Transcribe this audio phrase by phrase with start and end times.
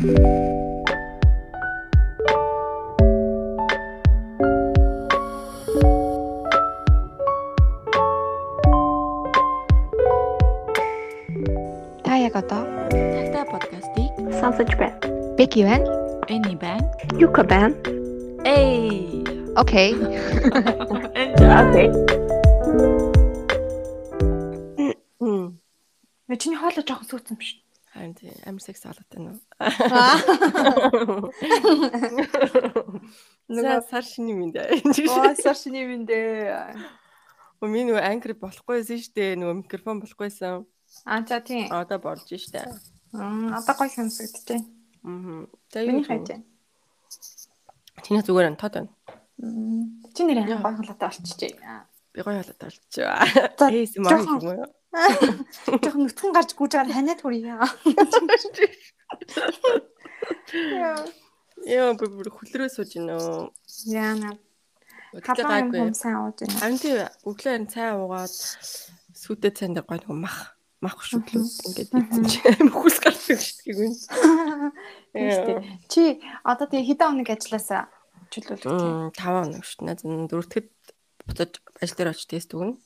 [0.00, 0.06] Та
[12.16, 14.96] яг одоо Тагтаа подкастыг сонсож байна.
[15.36, 15.84] Беки байна.
[16.28, 16.80] Эни байна.
[17.20, 17.76] Юка байна.
[18.46, 19.22] Эй.
[19.54, 19.92] Окей.
[21.60, 21.92] Окей.
[26.26, 27.60] Мэ чиний хоолой жоохон сүүцэн биш.
[28.60, 29.40] Секс болоод байна уу?
[33.50, 34.80] Нөгөө сар шиний минь дээ.
[35.10, 36.76] Оо сар шиний минь дээ.
[37.64, 39.36] Миний нөгөө ангер болохгүйсэн шүү дээ.
[39.40, 40.64] Нөгөө микрофон болохгүйсэн.
[41.06, 41.66] Аа за тийм.
[41.72, 42.64] Одоо болж штэ.
[43.12, 44.58] Мм одоо гоё сонсогдчихэ.
[45.04, 45.46] Аа.
[45.72, 46.40] За юу хайж.
[48.06, 48.90] Чиний зүгээр энэ тод байна.
[50.14, 51.52] Чи нэр гоё холоотой болчихжээ.
[52.14, 52.80] Би гоё болчихоо.
[53.58, 54.68] За, Эйс маа жоохон- юм уу?
[54.90, 57.54] Жохон нүтгэн гарч гүйж байгаа ханиад хүрье.
[61.66, 63.14] Яа би бүр хүлрээ сууж гинэ.
[63.86, 64.34] Яана.
[65.14, 66.58] Өдөртөө Халуун юм сайн ууж байна.
[66.58, 66.94] Харин тий
[67.26, 68.34] өглөө харин цай уугаад
[69.14, 73.42] сүтэ цайнд гоё нэг мах мах шүтлүү ингээд аим хүс гардаг.
[73.42, 73.94] Тийм
[75.14, 75.60] шүү дээ.
[75.90, 76.02] Чи
[76.46, 77.90] одоо тэгээ хэдэн хоног ажилласаа?
[78.30, 80.30] Мм 5 хоног шүү дээ.
[80.30, 80.68] Дөрөвдөд
[81.26, 81.50] буцаж
[81.82, 82.78] ажил дээр очиж тест өгнө.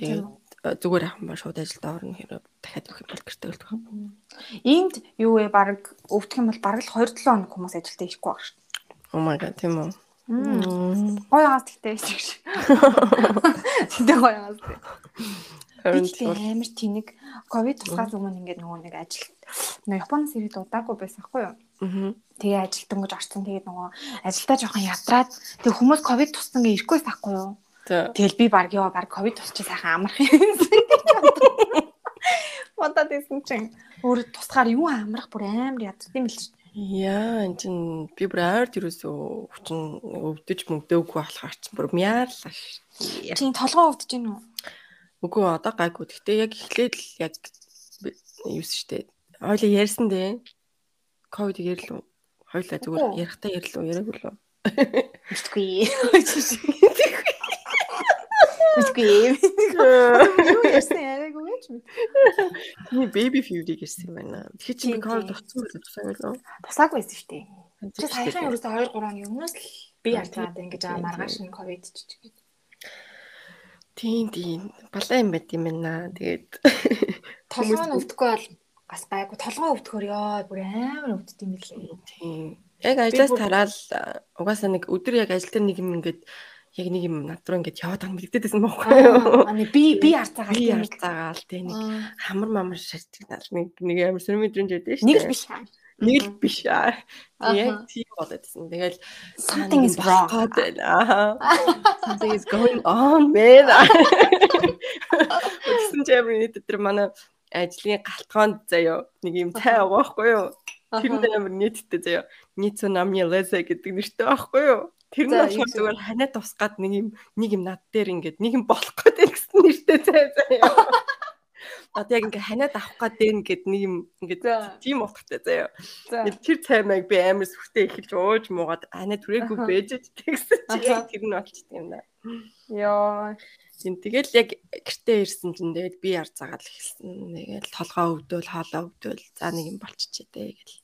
[0.00, 0.24] Э,
[0.64, 3.70] зүгээр ахын ба шууд ажилд орно хэрэг дахиад өгөх юм бол гэртээ өлтөх.
[4.64, 8.42] Иймд юу вэ баг өвдөх юм бол баг л 2-7 хоног хүмүүс ажилдаа ирэхгүй баг
[8.44, 8.60] шүү
[9.12, 9.90] Oh my god тийм үү.
[10.30, 11.26] дээ.
[11.26, 12.26] Гоё хаас тэгтэй гэж.
[13.90, 14.58] Тэгтээ гоё хаас.
[14.62, 14.74] Би
[15.82, 17.06] Харин тэгтээ амар тэнэг
[17.50, 19.26] ковид тусгаас өмнө ингээд нөгөө нэг ажил
[19.90, 21.54] нөгөө Японоос ирээд удаагүй байсан хгүй юу?
[21.82, 22.14] Аа.
[22.38, 23.42] Тэгээ ажилтан гэж орсон.
[23.42, 23.88] Тэгээд нөгөө
[24.22, 25.30] ажилдаа жоохон ядраад
[25.64, 27.58] тэг хүмүүс ковид туссан гээ ирэхгүй байхгүй юу?
[27.90, 30.30] Тэгэл би баг ёо баг ковид тусчи сайхан амрах юм.
[32.78, 33.74] Модад исэн чинь
[34.06, 36.54] өөр тусгаар юу амрах бүр амар яддаг юм л шүү.
[36.70, 42.78] Яа эн чин би бүр ойрд юусоо хүчин өвдөж мөгдөөгүй болохоор чинь бүр мяарлаа ш.
[43.34, 44.38] Чи толгоо өвдөж гин үү?
[45.26, 46.06] Үгүй одоо гайгүй.
[46.06, 47.34] Гэтэ яг эхлээд л яг
[48.46, 49.10] юус штэ.
[49.42, 50.38] Хойлоо ярьсан дээ.
[51.34, 52.06] Ковид ярьлуу.
[52.54, 54.34] Хойлоо зүгээр ярихтаа ярьлуу, яриаггүй лөө.
[55.34, 55.90] Мэдгүй.
[56.14, 57.29] Мэдгүй.
[60.50, 61.84] Юу яасан яриаггүй гэж мэд.
[62.90, 64.38] Миний baby food-ийг ирсэн юм байна.
[64.56, 65.30] Тэгэхээр чи би тийм.
[65.30, 66.34] авсан байх тусаа гэлөө.
[66.66, 67.44] Тусаагүй байсан шүү дээ.
[67.96, 69.64] Чи саяхан ерөөсөө 2 3 оны өмнөөс л
[70.04, 72.34] би Аа, ярьдаг тийм, ингэж аа маргааш нь ковид чичиг.
[73.96, 74.60] Тийм тийм.
[74.92, 76.12] Балаа юм байт юм байна.
[76.16, 76.48] Тэгээд
[77.52, 78.46] Толгоо нь өвдөхгүй бол
[78.90, 79.36] бас гайгүй.
[79.36, 82.00] Толгоо өвдөхөр ёо бүр амар өвддөг юм лээ.
[82.08, 82.56] тийм.
[82.80, 83.76] Яг ажлаас тараал
[84.40, 86.20] угаасаа нэг өдөр яг ажил дээр нэг юм ингээд
[86.78, 89.42] яг нэг юм над руу ингээд яваад байгаа мэддээдсэн байхгүй юу?
[89.48, 90.78] Аа би би харцаагаа Би тийм.
[90.86, 91.78] ярцаагаал тийм нэг
[92.22, 95.24] хамар мамар шатгнал нэг нэг амар сүрмэдрэнж байдаг шүү Нэг дээ.
[95.26, 95.62] л биш аа.
[96.00, 96.94] Нэг л биш аа.
[97.52, 98.70] Яг тийм болоодсэн.
[98.70, 98.98] Тэгэл
[99.36, 100.30] Something is wrong.
[102.06, 103.66] Something is going on man.
[105.10, 107.08] Үтсэн ч амар нийт өдөр манай
[107.50, 110.46] ажлын галтгоонд заяо нэг юм цай уугаахгүй юу?
[110.94, 112.24] Тэр амар нийттэй заяо.
[112.56, 114.80] Нийт намны лезе гэдэг нэртэй байхгүй юу?
[115.10, 118.64] Тэр нь болохоор зүгээр ханаа тусгаад нэг юм нэг юм над дээр ингээд нэг юм
[118.70, 120.86] болох гэдэг гэсэн нэртэй цай заяо.
[121.98, 124.42] Одоо яг ингээ ханаад авах гэдэг ингээд нэг юм ингээд
[124.78, 125.68] тийм утгатай заяо.
[126.06, 126.22] За.
[126.22, 129.66] Ингээд Тэр цай маяг би амар сүртэй эхэлж ууж муугаад анаа түрээгүй Аха.
[129.66, 132.00] бэж тэгсэн чи тэр нь болчихсон юм да.
[132.70, 133.34] Йоо.
[133.80, 137.08] Тийм тэгэл яг гэртээ ирсэн чинь тэгээд би яр цагаал эхэлсэн.
[137.32, 140.76] Тэгэл толгоо өвдөөл хоолоо өвдөөл за нэг юм болчихжээ дээ гэл.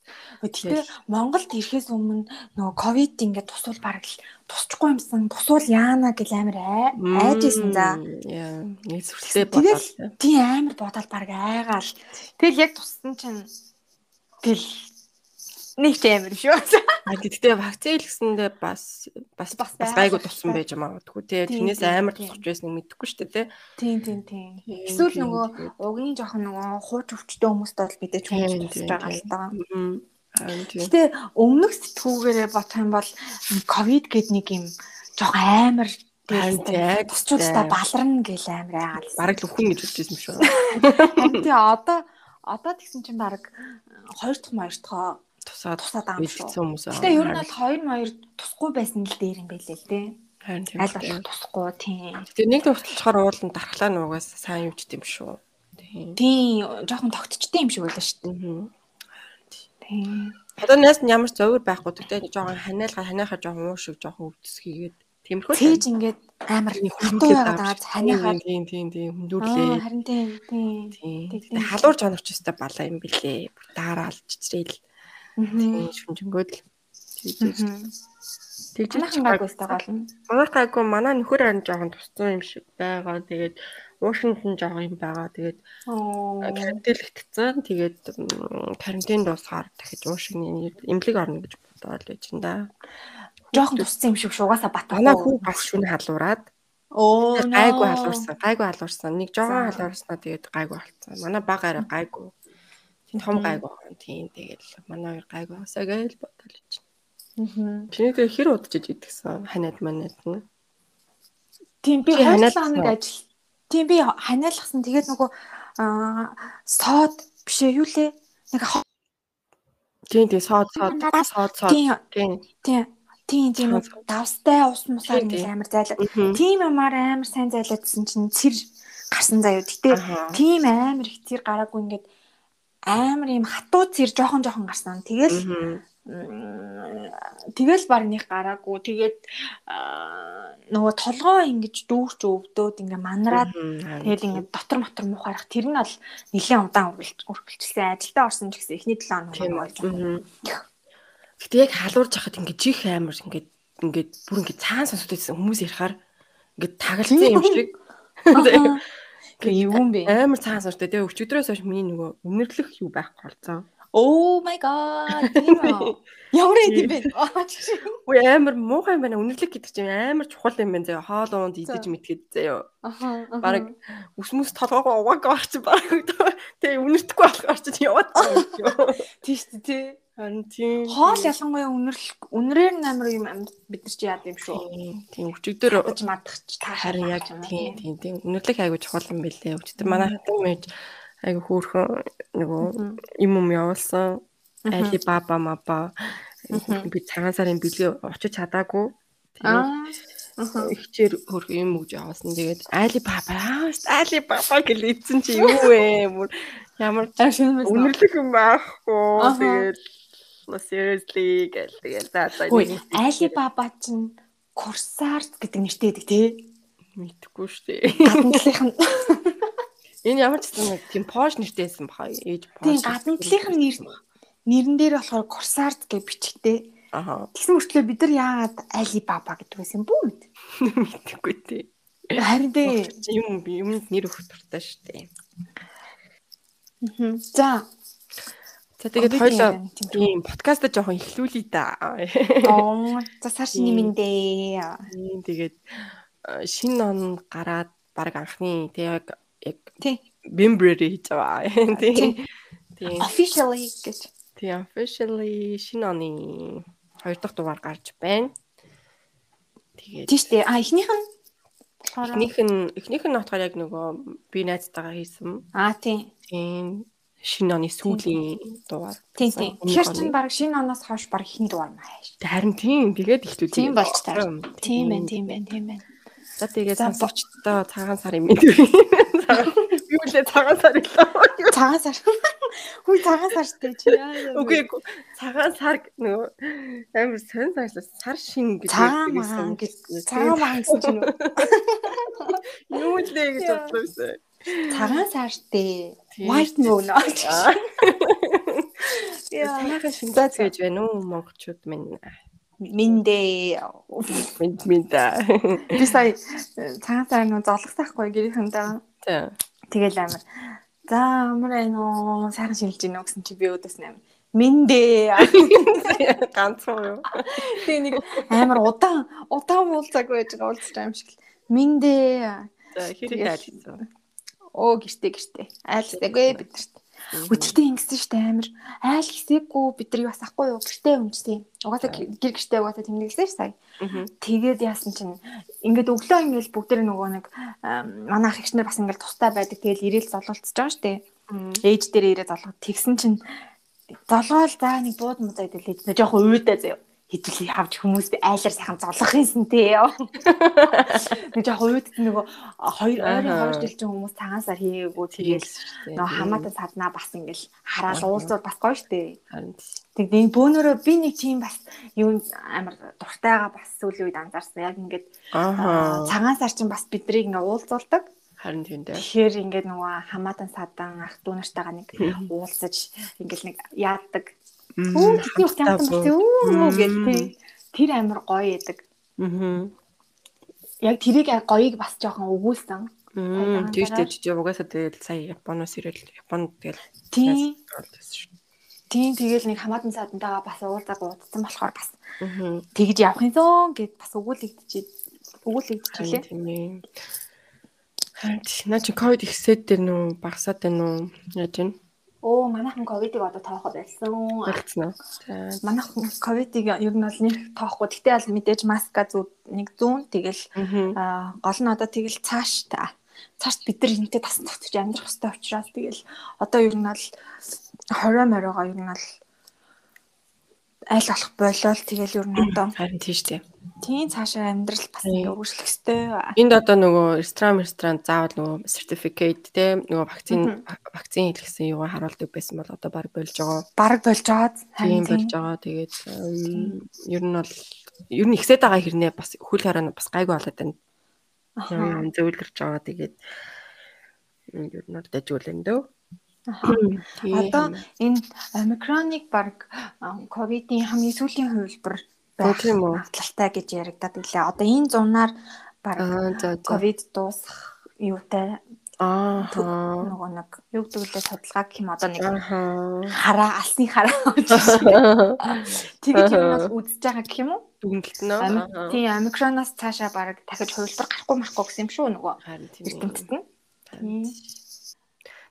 [0.49, 2.25] Тэгтээ Монголд ирэхээс өмнө
[2.57, 4.17] нөгөө ковид ингээд тусвал баг л
[4.49, 5.29] тусчихгүй юмсан.
[5.29, 8.01] Тусвал яана гэл амар ай- айж исэн за.
[8.01, 10.17] Нэг сүртэй Тэгэл бодоод.
[10.17, 11.91] тий амар бодоод баг айгаал.
[12.41, 13.45] Тэгэл яг туссан чинь
[14.41, 14.65] гэл
[15.77, 16.57] нэг ч амар шүү.
[17.07, 19.07] Гэхдээ вакцин хэлсэндээ бас
[19.37, 20.33] бас Бас гайгүй та.
[20.51, 21.45] байж магадгүй тий.
[21.47, 23.47] Тэрнээс амар тусах байсан мэдэхгүй шүү дээ тий.
[23.79, 24.51] Тийм тийм тийм.
[24.67, 29.31] Эсвэл нөгөө угийн жоохон нөгөө хууч өвчтэй хүмүүст бол мэдээж хүмүүс тусаж байгаа л тийм.
[29.31, 29.41] да.
[29.53, 29.95] Мм.
[30.37, 30.81] Аа тийм.
[30.83, 31.01] Гэтэ
[31.37, 33.09] өмнөх сэтгүүгээрээ бодох юм бол
[33.71, 34.65] ковид гээд нэг юм
[35.15, 35.91] жоохон амар
[36.27, 39.15] яг тусчуудаа баларна гэл амар яагаад.
[39.15, 40.37] Бараг л өхөн гэж үзсэн юм шүү.
[41.47, 42.03] Тий одоо
[42.43, 43.47] одоо тэгсэн чинь баг
[44.19, 46.85] хоёр дахь хоёр дахь Тусаад тусаад бэлдсэн хүмүүс.
[46.91, 50.07] Гэтэ ер нь бол хоёр моёр тусахгүй байсан л дээр юм байлээ л дээ.
[50.43, 50.79] харин тийм.
[50.83, 52.15] Аль болох тусахгүй тийм.
[52.35, 55.39] Тэгээ нэг төвчлөхөр уулын дархлаа нуугаас сайн юуч юм шүү.
[55.79, 56.15] Тийм.
[56.19, 58.69] Тийм жоохон тогтчтой юм шиг байлаа шүү дээ.
[59.87, 60.35] Тийм.
[60.59, 64.97] Одоо нас нь ямар зовөр байхгүй тэгтээ жоохон ханиалга ханиахаа жоохон уушиг жоохон өвдөсгийгээд
[65.27, 69.79] тиймэрхүү Цээж ингээд амар хатуу яагаад байгаа ханиахаад тийм тийм тийм Аа, хүндүрлээ.
[69.85, 70.75] харин тийм тийм.
[70.91, 70.91] Тийм.
[70.97, 71.69] тийм, Тэгтээ тийм.
[71.71, 73.53] халуур жонорч өстэй балаа юм бэлээ.
[73.53, 74.17] Бүр Дараал
[75.37, 76.61] Тийм шүнжэнгөөд л.
[77.27, 77.61] Тэгж
[78.77, 80.09] тэгж Танайхан гайгүй өстэй гол нь.
[80.29, 83.21] Манай гайгүй манай нөхөр харин жоохон тусцсан юм шиг байгаа.
[83.21, 83.55] Тэгээд
[84.01, 85.29] уушинд нь жоохон юм байгаа.
[85.37, 87.55] Тэгээд карантинлэгдсэн.
[87.69, 87.99] Тэгээд
[88.81, 92.69] карантин дуусгаар дахиж уушигны эмнэлэг орно гэж бодоод байж ин да.
[93.53, 95.01] Жохон туссан юм шиг шугаасаа батгүй.
[95.01, 96.45] Манай хүү бас шүн халуураад
[96.97, 97.37] Оо.
[97.37, 98.37] Тэгээд гайгүй халуурсан.
[98.41, 99.13] Гайгүй халуурсан.
[99.19, 101.15] Нэг жоохон халуурснаа тэгээд гайгүй болцсон.
[101.21, 102.31] Манай баг арай гайгүй.
[103.11, 103.97] Тин том гайгүй байна.
[103.99, 106.73] Тийм тэгэл манай хоёр гайгүй басаа гэж бодол гэж.
[107.37, 107.91] Мгм.
[107.93, 110.43] Чиний тэгээ хэр удажж идэгсэн ханаад манад нь.
[111.85, 112.93] Тийм би Чи 2 ханиалгасан хоног уу?
[112.97, 113.23] ажил.
[113.71, 114.81] Тийм би ханиалгасан.
[114.83, 115.29] Тэгээд нөгөө
[115.79, 117.15] аа сод
[117.47, 118.11] биш ээ юу лээ?
[118.57, 118.63] Нэг
[120.11, 120.95] Тийм тийм соод соод
[121.27, 121.71] соод соод.
[121.75, 122.31] тийм Тийм.
[122.63, 122.83] тийм
[123.27, 124.07] тийм тийм Сод.
[124.07, 125.51] давстай ус мусаар Тийм, нэг тийм.
[125.53, 125.99] амар зайлаад.
[125.99, 126.35] Мгм.
[126.39, 128.55] Тийм амар амар сайн зайлаадсэн чинь цэр
[129.11, 129.63] гарсан заяа.
[129.67, 129.91] Гэтэ
[130.35, 132.05] тийм амар их цэр гараагүй ингээд
[132.87, 135.03] амар юм хатуу цэр жоохон жоохон гарсан.
[135.03, 138.79] Тэгэл тэгэл баг нэг гараагүй.
[138.79, 139.19] Тэгээд
[140.71, 145.95] нөгөө толгоо ингэж дүүрч өвдөөд ингээ манараад тэгэл ингээ дотор мотор мухарах тэр нь бол
[146.31, 147.99] нэлээд удаан үргэлж үргэлжилсэн.
[147.99, 150.23] Ажилдаа орсон ч гэсэн эхний 7 Тийм хоног болж үү.
[151.43, 153.49] Гэтэ яг халуурж хахад ингээд чих амар ингээд
[153.83, 155.95] ингээд бүр ингээд цаан сонсогдсон хүмүүс ярихаар
[156.55, 157.75] ингээд тагалцсан юм шиг.
[159.41, 160.09] Гэ юм бэ?
[160.09, 160.89] Амар цаан сонсогдсон.
[160.89, 163.69] Тэгээ өчигдрөөс хойш миний нөгөө үнэрлэх юу байхгүй болсон.
[163.93, 165.33] Oh my god.
[166.37, 166.99] Ямар юм бэ?
[168.05, 169.21] Үгүй амар муухай юм байна.
[169.21, 171.05] Үнэрлэх гэдэг чинь амар чухал юм байна заяа.
[171.05, 172.69] Хоол унд идэж мэдгээд заяа.
[172.85, 173.25] Аха.
[173.41, 173.73] Бараг
[174.21, 176.13] үсмэс толгоогоо угааг орч бараг
[176.61, 178.09] тэгээ үнэртэхгүй болохоор ч яваад
[179.25, 179.97] тийш тий.
[180.17, 180.89] Харин тийм.
[180.89, 183.29] Хоол ялангуяа үнэрлэх үнрээр нь амар юм
[183.69, 184.57] бид нар чи яад юм шүү.
[184.73, 189.21] Тийм, тийм өчигдөр Гэж мадахч та харин яг тийм тийм тийм үнэрлэх айгу чухал юм
[189.21, 189.61] бэлээ.
[189.61, 190.73] Өчигдөр манай хатан мэж
[191.21, 192.01] айгу хөөрхөн
[192.33, 192.65] нөгөө
[193.29, 194.25] юм юм явуулсан.
[194.65, 195.93] Айли баба маба
[196.49, 198.97] би цагаан сарын бэлгээ очиж чадаагүй.
[199.45, 199.69] Аа.
[200.73, 202.33] ихчээр хөрх юм өгж явуулсан.
[202.33, 206.09] Тэгээд айли баба айли баба гэж эзэн чи юу вэ?
[206.81, 209.05] Ямар үнэрлэх юм байхгүй.
[209.21, 209.37] Аха.
[209.41, 209.77] Тэгээд
[210.47, 214.15] no seriously гэл тэгээд за за Ой, Али Баба чинь
[214.55, 216.27] Курсарт гэдэг нэртэй байдаг тий.
[216.97, 217.81] мэдхгүй шүү дээ.
[218.01, 218.75] Гаднaalынх нь
[220.07, 222.09] Энэ ямар ч тийм пош нэртэйсэн баха.
[222.09, 222.65] Ээж пош.
[222.65, 223.77] тийм гаднaalынх нь нэр
[224.47, 226.59] нэрэн дээр болохоор Курсарт гэж бичгтэй.
[226.95, 227.29] Аа.
[227.35, 228.57] Тэгсэн мөртлөө бид нар яагаад
[229.03, 230.03] Баба гэдэг байсан бүү?
[230.63, 231.63] Мэдхгүй тий.
[232.07, 232.87] Харин дээ.
[233.19, 235.05] Юм юмд нэр өгөх дуртай шүү дээ.
[237.35, 237.67] За.
[238.87, 239.91] За тэгээд хоёлоо тийм.
[239.91, 241.75] тийм подкаст жоохон ихлүүлээ да.
[242.47, 244.63] Оо, за саршны миндээ.
[244.95, 245.57] Тийм тэгээд
[246.47, 249.99] шинэ он гараад баг анхны тэг яг яг Тий.
[250.23, 251.51] Bimbury хийж байгаа.
[251.83, 252.23] Тийм.
[252.79, 252.99] Тийм.
[253.03, 254.07] Officially гэж.
[254.39, 256.09] Тийм officially шинэ оны
[257.03, 258.31] хоёр дахь дугаар гарч байна.
[259.83, 260.47] Тэгээд Тийш дээ.
[260.47, 261.07] А эхнийх нь
[261.91, 263.87] эхнийх нь эхнийх нь болохоор яг нөгөө
[264.31, 265.43] би найзтайгаа хийсэн.
[265.51, 266.15] А тий.
[266.31, 266.87] Тийм
[267.23, 268.97] шинэ оны сүүлийн дугаар.
[269.17, 269.57] Тий тий.
[269.61, 272.17] Өмнөх Тэгэхээр чинь баг шинэ оноос хойш баг ихний дугаар мааш.
[272.23, 274.41] Харин тийм тэгээд ихлүү Тийм болж таар.
[274.63, 275.85] Тийм байна, тийм байна, тийм байна.
[276.37, 278.41] За тэгээд сонсогчдоо цагаан сарын мэд.
[279.87, 281.51] Би үлээ цагаан сар илүү.
[281.57, 281.97] Цагаан сар.
[282.85, 284.37] Хүй цагаан сартай чи яа.
[284.37, 284.69] Үгүй ээ,
[285.17, 286.29] цагаан сар нөгөө
[286.93, 289.57] амар сонь сар сар шин гэж Цагаан ярьдаг магаан байсан.
[289.57, 289.73] гэж
[290.05, 291.09] цагаан магаан гэсэн чинь үү?
[292.85, 294.13] юу л дээ гэж бодлоо.
[294.47, 295.99] Цагаан сартай.
[296.15, 296.31] Тийм.
[296.31, 296.87] White moon.
[296.95, 297.53] Аа.
[299.31, 299.59] Яа.
[299.59, 301.99] Цагаан шинжлэх гэж байна уу монголчууд минь.
[302.59, 303.61] Миндээ.
[304.41, 305.19] Минь минь да.
[305.69, 309.35] Би сая э, цагаан сар нөө зоглогсаахгүй гэрийнхэндээ.
[309.69, 310.23] Тэгэл амар.
[310.89, 311.01] За
[311.35, 312.31] амар байна уу?
[312.31, 314.01] Сайхан шинжилж гинөө гэсэн чи би өдөөс амар.
[314.33, 315.17] Миндээ.
[316.37, 317.01] Ганцхан юу?
[317.67, 317.95] Тэгээ нэг
[318.31, 321.13] амар удаан удаан уулзааг байж байгаа уулзч аим шиг.
[321.13, 321.21] л.
[321.53, 322.49] Миндээ.
[322.77, 323.33] За хэрэг Тэгэл.
[323.33, 323.89] айлцсан.
[324.57, 325.47] Оо гэртээ гэртээ.
[325.69, 326.73] Айлсдаггүй бид нарт.
[327.31, 328.49] Үтгтээ ингэсэн штэ амар.
[328.81, 330.59] Айл гисээгүй бид нар юу бас ахгүй юу?
[330.65, 331.45] Гэртээ өмчсөн.
[331.63, 333.53] Угаасаа гэр гэр гэртээ угаасаа тэмдэглэсэн ш сая.
[334.25, 335.15] Тэгээд яасан чинь
[335.61, 337.25] ингээд өглөө ингээд бүгд тэр нөгөө нэг
[338.09, 339.61] манай ах ихнэр бас ингээд тустай байдаг.
[339.61, 341.05] Тэгэл ирээл золуулцж байгаа штэ.
[341.63, 343.17] Ээж дээр ирээ золгоод тэгсэн чинь
[344.09, 345.85] золгоол за нэг бууд музаа идэлээ.
[345.87, 346.81] Тэ жоохон уйдаа заяа.
[347.07, 349.95] Хэдүүлээ хавж хүмүүст айлаар сайхан золгох юмсан те яа.
[349.95, 352.25] Нэг жоохон уйдд нөгөө
[352.59, 355.47] хоёр ойрын хоёр жил чинь хүмүүс цагаан сар хийгээгүй тэгэл
[355.95, 359.23] нөгөө хамаатан саднаа бас ингээл хараал уулзууд бас гоё штэ.
[359.95, 361.63] Тэг энэ бөөнөрөө би нэг тийм бас
[361.95, 364.67] юу амар дуртайгаа бас сүүлийн үед анзаарсан.
[364.67, 366.11] Яг ингээд Аа.
[366.11, 368.03] цагаан сар чинь бас биднийг ингээ уулзуулдаг.
[368.37, 368.99] Харин тийм дээ.
[369.01, 371.89] Тэгэхээр ингээд нөгөө хамаатан садан ах дүү нартайгаа нэг
[372.35, 374.36] уулзаж ингээл нэг яадаг.
[374.77, 376.11] Өө тэдний урт юм бэ?
[376.13, 377.23] Өө гэл тий.
[377.73, 378.79] Тэр амар гоё яадаг.
[379.17, 379.73] Мм.
[380.85, 382.93] Яг тэрийг гоёг бас жоохон өгүүлсэн.
[383.17, 383.73] Мм.
[383.73, 387.57] Тийш тийш чи угаасаа тэгэл сая Японоос ирэл Японд тэгэл Тийм.
[388.93, 391.89] Тийм тэгэл нэг хамаатан саадантайгаа бас уулзаагүй удсан болохоор бас
[392.21, 392.61] Аа.
[392.77, 394.85] тэгж явах юмсан гэд бас өгүүлэгдчихээ.
[395.43, 396.23] Өгүүлэгдчихлээ.
[396.29, 396.85] Тийм
[398.69, 400.95] наа чи ковид ихсээд дээ нүү багасаад дээ нүү
[401.37, 401.73] яаж вэ?
[402.23, 404.09] Оо манайхан ковидыг одоо тооход байсан.
[404.09, 404.95] Болцсон уу?
[405.63, 407.89] Манайхан ковидыг ер нь бол нэг тоохгүй.
[407.93, 410.43] Гэтэ аль мэдээж маска зүг нэг зүүн тэгэл
[411.45, 412.97] гол нь одоо тэгэл цааш та.
[413.41, 416.01] Цааш бид нар энэтэй тасан тогтож амьдрах хэрэгтэй учраас тэгэл
[416.41, 417.05] одоо ер нь бол
[417.93, 419.05] 20 моройгоо ер нь бол
[420.91, 423.43] аль болох болол тэгэл ер нь одоо Харин тийш дээ.
[423.83, 425.29] тийм цаашаа амьдрал бас Тийм.
[425.35, 426.01] өргөжлөх хэрэгтэй.
[426.41, 430.41] Энд одоо нөгөө ресторан ресторан заавал нөгөө сертификат те нөгөө вакцин
[430.95, 433.63] вакцин хийлгэсэн юугаар харуулдаг байсан бол одоо баг болж байгаа.
[433.77, 434.55] Бараг болж байгаа.
[434.81, 435.57] Тийм болж байгаа.
[435.61, 435.93] Тэгээд
[437.13, 437.53] ер нь бол
[438.09, 440.75] ер нь ихсээд байгаа хэрнээ бас хөл хараа бас гайгүй болоод байна.
[441.69, 442.81] Юм зөвлөрч байгаа.
[442.81, 443.15] Тэгээд
[444.57, 445.81] ер нь бол дэжүүлэн дөө.
[446.47, 448.21] Одоо энэ
[448.55, 449.67] омикроныг баг
[450.31, 451.97] ковидын хамгийн сүүлийн хувилбар
[452.39, 454.49] байх магадлалтай гэж яригадад илээ.
[454.51, 455.31] Одоо энэ зунаар
[455.83, 458.59] баг Аа ковид дуусах юутай
[458.97, 459.45] Аа.
[459.53, 463.05] нөгөө нэг юу гэдэг лээ судалгаа гэх юм одоо нэг Аа.
[463.13, 464.17] хараа алсны хараа
[466.01, 467.61] тэгэж юм бол үзэж байгаа гэх юм уу?
[467.85, 468.41] Дүнэлт нөө.
[468.41, 473.45] Ами- Тийм омикроноос цаашаа баг дахиж хувилбар гарахгүй марахгүй гэсэн юм шүү нөгөө эрдэмтэд нь.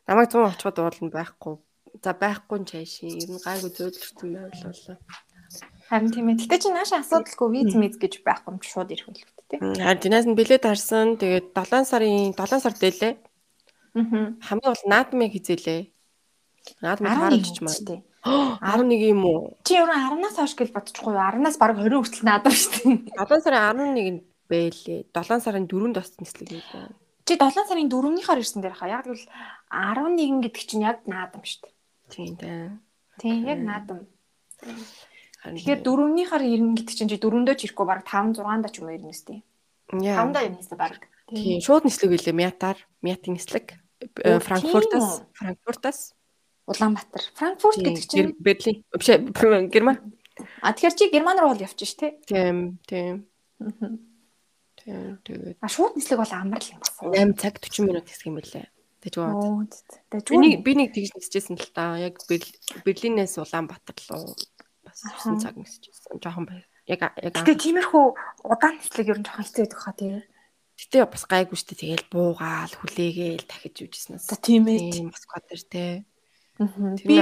[0.08, 1.56] Намайг 100 очиход уулна байхгүй.
[2.04, 3.18] За байхгүй нь чаашийн.
[3.18, 4.98] Ер нь гайгүй зөөлрсөн байвал болоо.
[5.90, 6.46] Харин тийм ээ.
[6.46, 9.60] Гэтэ чи нааш асуудалгүй виз миз гэж байхгүй юм чи шууд ирэх хэлбэт тий.
[9.62, 11.18] Харин динаас нь билет харсан.
[11.18, 13.14] Тэгээд 7 сарын 7 сар дээлээ.
[13.98, 14.38] Аа.
[14.46, 15.82] Хамгийн бол наадмыг хизээлээ.
[16.86, 17.74] Наадмыг 11 харуулчих маа.
[17.74, 18.00] тий.
[18.26, 19.58] 11 юм уу?
[19.66, 21.22] Чи ер нь 10-наас хойш гэж бодчихгүй юу?
[21.22, 23.14] 10-наас баг 20 хүртэл наадам шүү дээ.
[23.26, 25.02] 7 сарын 11-нд бэлээ.
[25.14, 26.90] 7 сарын 4-нд бас нислэг байлаа.
[27.26, 28.90] Чи 7 сарын 4-ийнхаар ирсэн дээр хаа.
[28.90, 29.30] Яг тэгвэл
[29.76, 31.74] 11 гэдэг чинь яг наадам шүү дээ.
[32.10, 32.72] Тийм дээ.
[33.20, 34.00] Тийм яг наадам.
[35.46, 38.96] Тэгэхээр 4-ийнхаар ирнэ гэдэг чинь чи 4-ндөө ч ирэхгүй баг 5 6-ндаа ч юм уу
[38.98, 39.44] ирнэ сте.
[39.94, 40.26] яа.
[40.26, 40.98] 5-даа ирнэ сте баг.
[41.30, 42.34] Тийм, шууд нислэг байлээ.
[42.34, 43.78] Мятаар, мятын нислэг.
[44.16, 45.34] Франкфуртаас, үү?
[45.38, 46.00] Франкфуртаас.
[46.66, 47.24] Улаанбаатар.
[47.38, 48.78] Франкфурт гэдэг чинь Бер- Берлин.
[48.94, 49.10] Биш,
[49.70, 49.98] Герман.
[50.62, 52.18] а тэгэхээр чи Герман руу бол явчих ш тэ.
[52.26, 53.30] Тийм, тийм.
[54.82, 56.94] Тийм, тэгээд А шууд нислэг бол амар л юм бас.
[57.02, 58.66] 8 цаг 40 минут хэсэг юм байлээ.
[59.36, 60.22] Оо тэ.
[60.26, 61.96] Би нэг би нэг тэгж нисчихсэн л та.
[62.02, 64.34] Яг Бер- Берлинээс Улаанбаатар руу
[64.86, 65.30] бас Аха.
[65.30, 66.18] 9 цаг нисчихсэн.
[66.18, 66.66] Жохон бай.
[66.90, 68.06] Яг яг Тэгээ тиймэрхүү
[68.50, 70.24] удаан нислэг ер нь жоохон хэцүү байдаг хаа тэгээ.
[70.76, 74.28] Гэтэ бас гайгүй штэ тэгэл буугаал хүлээгээл дахиж юужснаас.
[74.28, 74.92] За тийм ээ.
[74.92, 75.86] Тийм Москва дээр те.
[76.60, 77.16] Тэр Би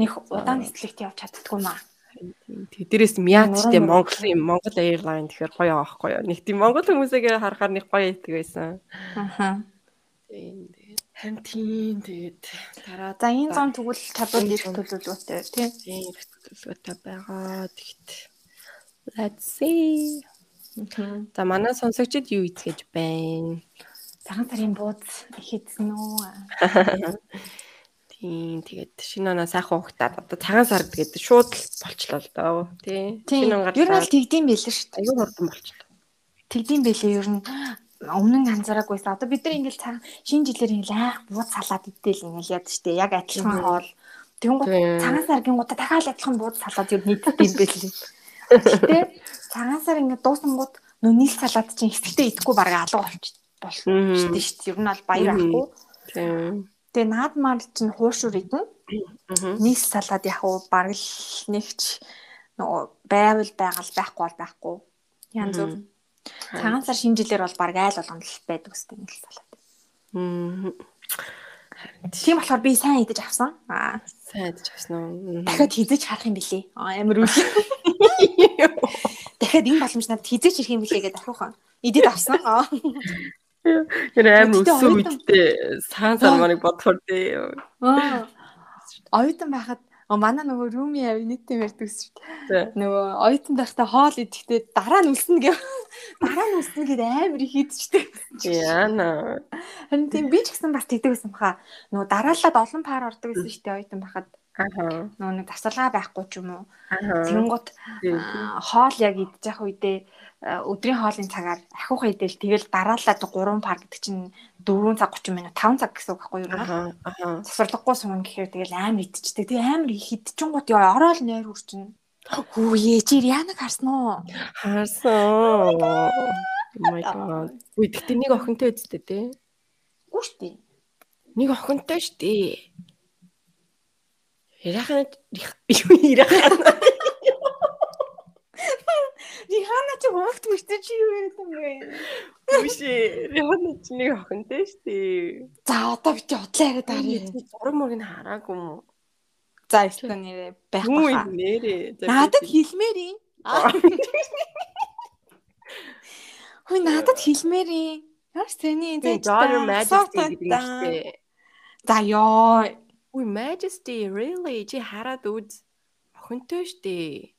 [0.00, 1.76] нэг удаан нислэгт явж чаддгүй маа.
[2.70, 6.22] Тэг дээрээс штэ Нуруу Монгол юм Монгол Airline тэгэхээр гоё аахгүй юу.
[6.30, 8.78] Нэг тийм Монгол хүмүүсээгээ харахаар нэг гоё идэг байсан.
[9.18, 9.60] Аа.
[10.30, 10.70] Тийм
[11.24, 12.42] харин тийм тэгээд
[12.84, 15.70] дараа За энэ зам тэгвэл чадвал ирэх төлөвлөгөөтэй тийм.
[15.80, 17.64] тийм төлөвлөгөөтэй байгаа.
[17.72, 18.08] Тэгэхэд
[19.16, 20.20] let's see.
[21.32, 23.64] За манай сонсогчид юу ийцгэж байна?
[24.24, 25.00] Цагаан сарын бууз
[25.40, 26.28] хийдсэн үү?
[28.14, 32.58] Тийм тэгээд шинэ оноо сайхан ухтаад одоо цагаан сар тэгээд шууд л болчлоо л доо
[32.84, 33.20] тий.
[33.28, 33.52] Тийм.
[33.52, 34.08] Шинэ он Ер нь гарлаа.
[34.08, 35.00] тэгдэм байлээ шүү дээ.
[35.04, 35.88] аюу хурдан болчлоо.
[36.48, 37.40] Тэгдэм байлээ ер нь
[38.08, 39.14] өмнө нь анзаараагүйсэн.
[39.16, 42.90] Одоо бид нар ингээл цаг шинэ жилээр ингээл айх бууз салаад идэл ингээл яд штэ.
[42.94, 43.88] Яг адилхан хоол.
[44.40, 45.00] Тэнгуут Тийм.
[45.00, 47.92] цагаан сар гингуудаа дахиад адилхан бууз салаад нь нийтдээ юм байлээ.
[48.50, 48.98] Гэтэ
[49.52, 54.16] цагаан сар ингээд дуусангууд нөө нийл салаад чинь эсгэлтэй идэхгүй бараг алга болчих болсон Мгм.
[54.20, 54.70] штэ штэ.
[54.74, 55.64] Ер нь бол баяр ахгүй.
[56.92, 58.64] Тэгээ наадмаар чинь хуушур идэн.
[59.64, 61.80] Нийс салаад яг уу бараг л нэгч
[62.60, 64.76] нөгөө байвал байгаал байхгүй бол байхгүй.
[65.34, 65.72] Янз бүр.
[66.52, 69.50] Цагаан сар шинэ жилээр бол бараг айл болгонд л байдаг үстэй нийс салаад.
[70.14, 70.72] Мм.
[72.14, 73.50] Тийм болохоор би сайн идэж авсан.
[73.68, 74.00] Аа
[74.30, 75.44] Сайн ч гэсэн үү.
[75.44, 76.64] дахиад хизэж харах юм билий.
[76.78, 77.28] Аа амар үл.
[79.40, 81.52] Дахиад энэ боломж надад хизэж ирэх юм билий гэдэг ахиухан.
[81.82, 82.38] Идэж авсан.
[82.46, 82.64] Аа.
[84.14, 87.36] Тэр амар оюутан- үедээ саан сарманыг бодохоор тий.
[87.82, 88.28] Аа.
[89.12, 92.12] Оюутан байхад манай нөгөө рууми авиниттэй ярьдаг шүү
[92.48, 92.64] дээ.
[92.76, 95.56] Нөгөө оюутан байхдаа хоол идэхдээ дараа нь үлснэ гэв.
[96.20, 98.06] Дараа нь үлснэ гэдэг амар их идчихдэг.
[98.44, 99.40] Яна.
[99.88, 101.56] Харин тийм би ч гэсэн бас тэгдэг байсан баха.
[101.88, 104.28] Нөгөө дараалаад олон пар ордог гэсэн шүү дээ оюутан байхад.
[104.54, 105.10] Аха.
[105.18, 106.64] Нөгөө нэг тасалгаа байхгүй ч юм уу.
[107.26, 110.06] Тэнгут аа, хоол яг идчих үедээ
[110.46, 114.30] аа, өдрийн хоолын цагаар ахиуха идэл тэгэл дараалаад 3 пар гэдэг чинь
[114.62, 116.54] 4 цаг 30 минут 5 цаг гэсэн үг байхгүй юу?
[116.54, 117.42] Аха.
[117.42, 119.50] Засварлахгүй сууна гэхээр тэгэл амар идчихдэг.
[119.50, 121.98] Тэгээ амар их идчихэнгууд яа ороод нойр хүрчин.
[122.30, 124.22] Хүүе чи Рианаг харсан уу?
[124.54, 125.82] Харсан.
[126.78, 127.58] Oh my god.
[127.74, 129.24] Үгүй гэхдээ нэг охинтой үсттэй тий.
[130.10, 130.54] Үгүй шүү дээ.
[131.34, 132.73] Нэг охинтой штий.
[134.64, 135.04] Яахан
[135.68, 136.56] юу яахан
[139.44, 141.72] Рихана чи хөвгт мөртөө чи юу яриад юм бэ?
[142.48, 142.70] Үгүй
[143.36, 145.52] яахан ч нэг охинтой штий.
[145.68, 147.28] За одоо би чи удлаа яриад арай.
[147.28, 148.80] Зураг мөрийг нь хараагүй юм уу?
[149.68, 151.28] За эсвэл нэрээ байхгүй юм хаа.
[151.28, 152.08] нэрээ.
[152.08, 153.18] Надад хэлмээр юм.
[156.64, 158.00] Хүй надад хэлмээр юм.
[158.32, 159.04] Яаш тэний юм
[160.64, 161.20] штий.
[161.84, 162.64] За ёо.
[163.14, 165.62] Үгүй Majesty really чи хараад үз.
[166.18, 167.38] Охинтой штий.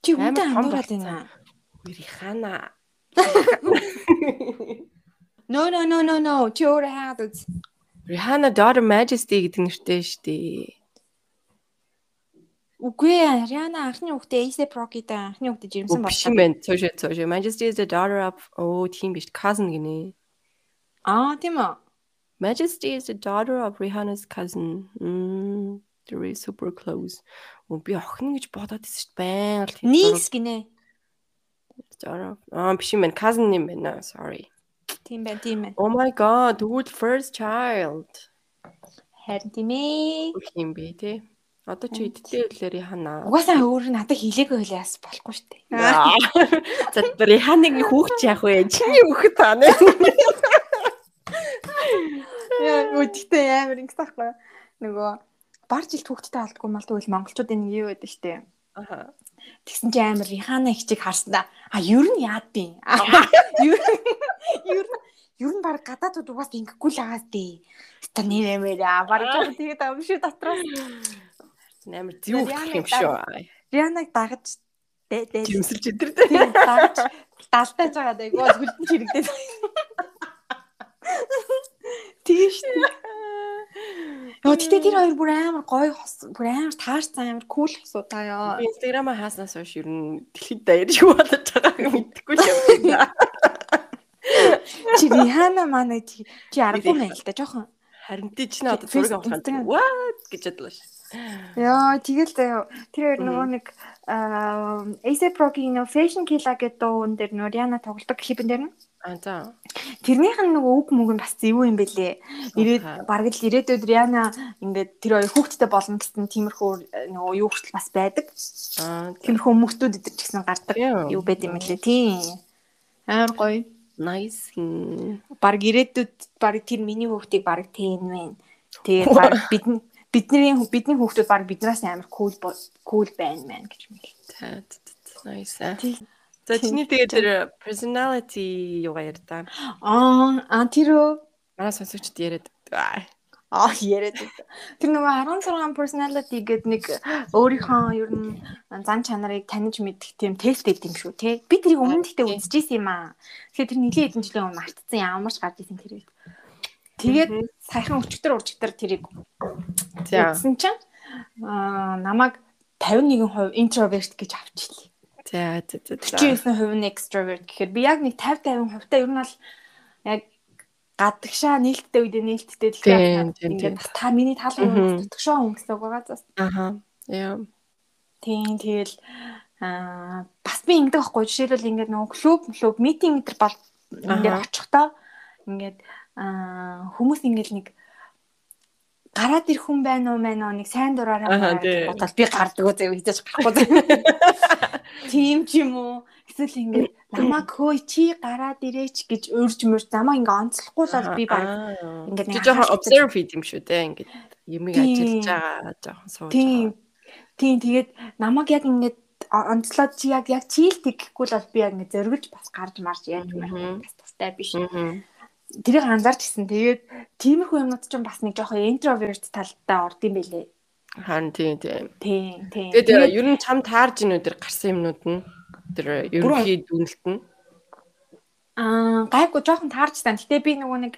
[0.00, 1.04] Чи үнтэй болсон.
[1.04, 1.28] байна.
[1.84, 2.72] Үгүй Рихана.
[5.48, 6.48] No no no no no.
[6.50, 7.44] Чи өөрөө хаад үз.
[8.08, 10.80] Rihanna Daughter Majesty гэдэг нэртэй штий.
[12.80, 13.46] Үгүй ээ.
[13.46, 16.26] Риана анхны хүүхдээ Ace Procky-тэй анхны хүүхдээ жирэмсэн боллоо.
[16.26, 16.58] юм байна.
[16.64, 17.28] Цоошо цоошо.
[17.30, 19.28] Majesty is the daughter of oh тийм биш.
[19.30, 20.16] Cousin гинэ.
[21.06, 21.85] Аа тийм үү.
[22.38, 24.88] Majesty is the daughter of Rihanna's cousin.
[25.00, 27.22] Mm, they're really super close.
[27.70, 29.16] Оо би охин гэж бодоод байсан шүү дээ.
[29.16, 30.56] Баян л Нийс гинэ.
[32.02, 32.36] daughter.
[32.52, 33.14] Аа биш юм байна.
[33.16, 34.02] Cousin юм байна.
[34.04, 34.50] Sorry.
[35.04, 35.74] Тийм байна, тийм байна.
[35.78, 38.06] Oh my god, тэгвэл first child.
[39.26, 40.32] Харин тийм ээ.
[40.36, 41.12] Бүх юм бэ те.
[41.66, 43.26] Одоо чи идтэй үлээр Rihanna.
[43.26, 45.62] Угаасаа өөр надад хэлээгүй хэлээс болохгүй шүү дээ.
[46.94, 48.70] За Rihanna-гийн хүүхч яах вэ?
[48.70, 49.66] Чиний хүүхэд таа нэ.
[52.96, 54.30] Үдтэй амар ингэс таахгүй.
[54.80, 55.10] Нөгөө
[55.68, 58.42] бар жилд хүүхдтэй алдгүй мал тэгвэл монголчуудын нэг юу байдаг штэ.
[58.76, 59.12] Аха.
[59.66, 61.46] Тэгсэн чи амар Рихана хичиг харсан да.
[61.70, 62.76] А ер нь яад би.
[63.66, 63.78] Ер
[64.66, 64.86] ер
[65.38, 67.60] ер нь баг гадаадууд угаас ингэхгүй л агаад дээ.
[68.00, 70.62] Ста нэр амээр а баг жоо тэгээд амшиг дотроос
[71.86, 73.14] Амар зүү гэх юм шүү.
[73.70, 74.58] Рианаг дагаж
[75.06, 76.10] дэ дэ Жимсэлж идэр.
[76.18, 76.98] тийм дагаж
[77.52, 78.30] далтайж байгаа даа.
[78.34, 79.26] Гоо хөлтөн чирэгдээд.
[82.26, 82.90] Тийм шүү.
[84.46, 88.50] Йоо тэгтээ тэр хоёр бүр амар гоё хос бүр амар таарсан амар кул хосуудаа ёо.
[88.58, 92.36] Би Instagram-а хааснаас хойш ер нь дэлхийд даяар юу болоод байгааг мэдэхгүй
[92.90, 93.06] юм.
[94.98, 97.66] Чи Рихана манай чи чи аргагүй мэн л да жоохон.
[98.06, 99.66] Харин тий чи надад зураг авах юм.
[99.66, 100.95] What гэж бодлоо ш.
[101.56, 103.64] Яа тэгэл заяа тэр хоёр нөгөө нэг
[105.36, 108.72] Procky нөө Fashion Killa гэдэг дуун дээр нөө Риана тоглолдог клипэн дээр нь
[109.06, 109.54] А за.
[110.02, 112.18] тэрнийх нь нөгөө үг мүг нь бас зэвүү юм бэлээ.
[112.58, 116.70] Ирээд бараг л ирээдүйд Риана ингээд тэр хоёр хүүхдтэй болно гэсэн тиймэрхүү
[117.14, 118.26] нөгөө юу хүртэл бас байдаг.
[118.82, 120.74] Аа Тиймэрхүү хүмүүстүүд идэр ч гэсэн гардаг
[121.14, 121.78] юу байд юм лээ.
[121.78, 122.18] Тийм.
[123.06, 123.62] Амар гоё.
[123.94, 124.50] nice.
[125.38, 128.34] Бараг ирээдүйд бараг тэр миний хүүхдийг бараг teen мэн.
[128.82, 129.46] Тэгээд бараг
[130.12, 132.34] бидний бидний хүүхдүүд бараг биднээс амар кул
[132.84, 134.12] кул байна мэн гэж мэл.
[134.34, 134.62] Та
[135.24, 135.58] nice.
[136.46, 137.26] За чиний тэгээд тэр
[137.58, 138.94] personality юу
[139.26, 139.46] та.
[139.82, 141.18] Аа, а тэр
[141.58, 142.46] Манай сонсогчд яриад.
[143.50, 144.20] аа, яриад.
[144.78, 146.84] Тэр нөгөө 16 personality гэдэг нэг
[147.32, 148.36] өөрийнхөө ер нь
[148.84, 151.40] зан чанарыг таних мэдэх тийм тест гэдэг юм шүү те.
[151.48, 152.36] Би тэрийг өмнө дэхтэй Тийм.
[152.36, 153.16] үзчихсэн юм аа.
[153.56, 156.08] Тэгэхээр тэр нэлийн хэдэн жилийн өмнө мартсан ямарч гарч исэн үед.
[156.96, 157.48] Тэгээд Мгм.
[157.60, 159.04] саяхан өчтөр урчтар тэрийг
[160.08, 160.80] үзсэн чинь
[161.44, 162.40] аа намайг
[162.80, 164.88] 51% introvert гэж авчихлаа.
[165.28, 165.94] За за за.
[166.00, 166.16] за.
[166.16, 168.48] 49% нь extrovert гэхээр би яг нэг 50
[168.80, 169.34] 50% та ер нь бол
[170.08, 170.20] яг
[170.96, 176.24] гадагшаа нээлттэй үедээ нээлттэй тэгэхээр ингээд та миний тал хүн гэсэн үг байгаа зас.
[176.40, 176.80] Аха.
[177.12, 177.44] Яа.
[178.24, 178.96] Тийм тэгэл
[179.60, 183.56] аа бас би ингэдэг байхгүй жишээлбэл ингээд нөгөө клуб клуб митинг гэтэр бол
[183.92, 184.86] ингээд очихдоо
[185.44, 185.78] ингээд
[186.16, 187.66] аа хүмүүс ингээд нэг
[189.16, 193.08] гараад ирэх хүн байна уу мэн нэг сайн дураараа бодвол би гардаг үү зөө хийж
[193.24, 193.80] гарахгүй зөө.
[195.12, 195.94] Тийм ч юм уу
[196.28, 201.16] эсвэл ингээд намайг хөөе чи гараад ирээч гэж урьж мөрж намайг ингээд онцлохгүй л бол
[201.16, 201.44] би баг
[202.12, 203.86] ингээд нэг жоохон observe хийх юм шүү дээ.
[203.88, 204.10] Ингээд
[204.52, 206.30] юмыг ажиллаж байгаа жоохон сууж.
[206.36, 206.76] Тийм.
[207.40, 207.88] Тийм тэгээд
[208.20, 208.98] намайг яг ингээд
[209.32, 213.02] онцлоод чи яг яг чийл тэгэхгүй л бол би яг ингээд зөргөлж бас гарч марж
[213.08, 214.52] яаж байх бас тустай биш.
[214.52, 215.00] байгаа.
[215.46, 216.50] Тэрийг анзаарч гисэн.
[216.50, 216.80] Тэгээд
[217.22, 220.46] тиймэрхүү юмнууд ч бас нэг жоохон introvert талтай орд юм бэлээ.
[221.06, 221.92] Хан тийм тийм.
[222.00, 222.70] Тийм, тийм.
[222.74, 225.22] Тэгээд ер нь чам таарж ийн өдөр гарсан юмнууд нь
[225.76, 227.20] тэр ерөнхий дүнэлт нь.
[228.56, 230.16] Аа гайгүй жоохон таарч тань.
[230.16, 230.94] Гэтэ би нөгөө нэг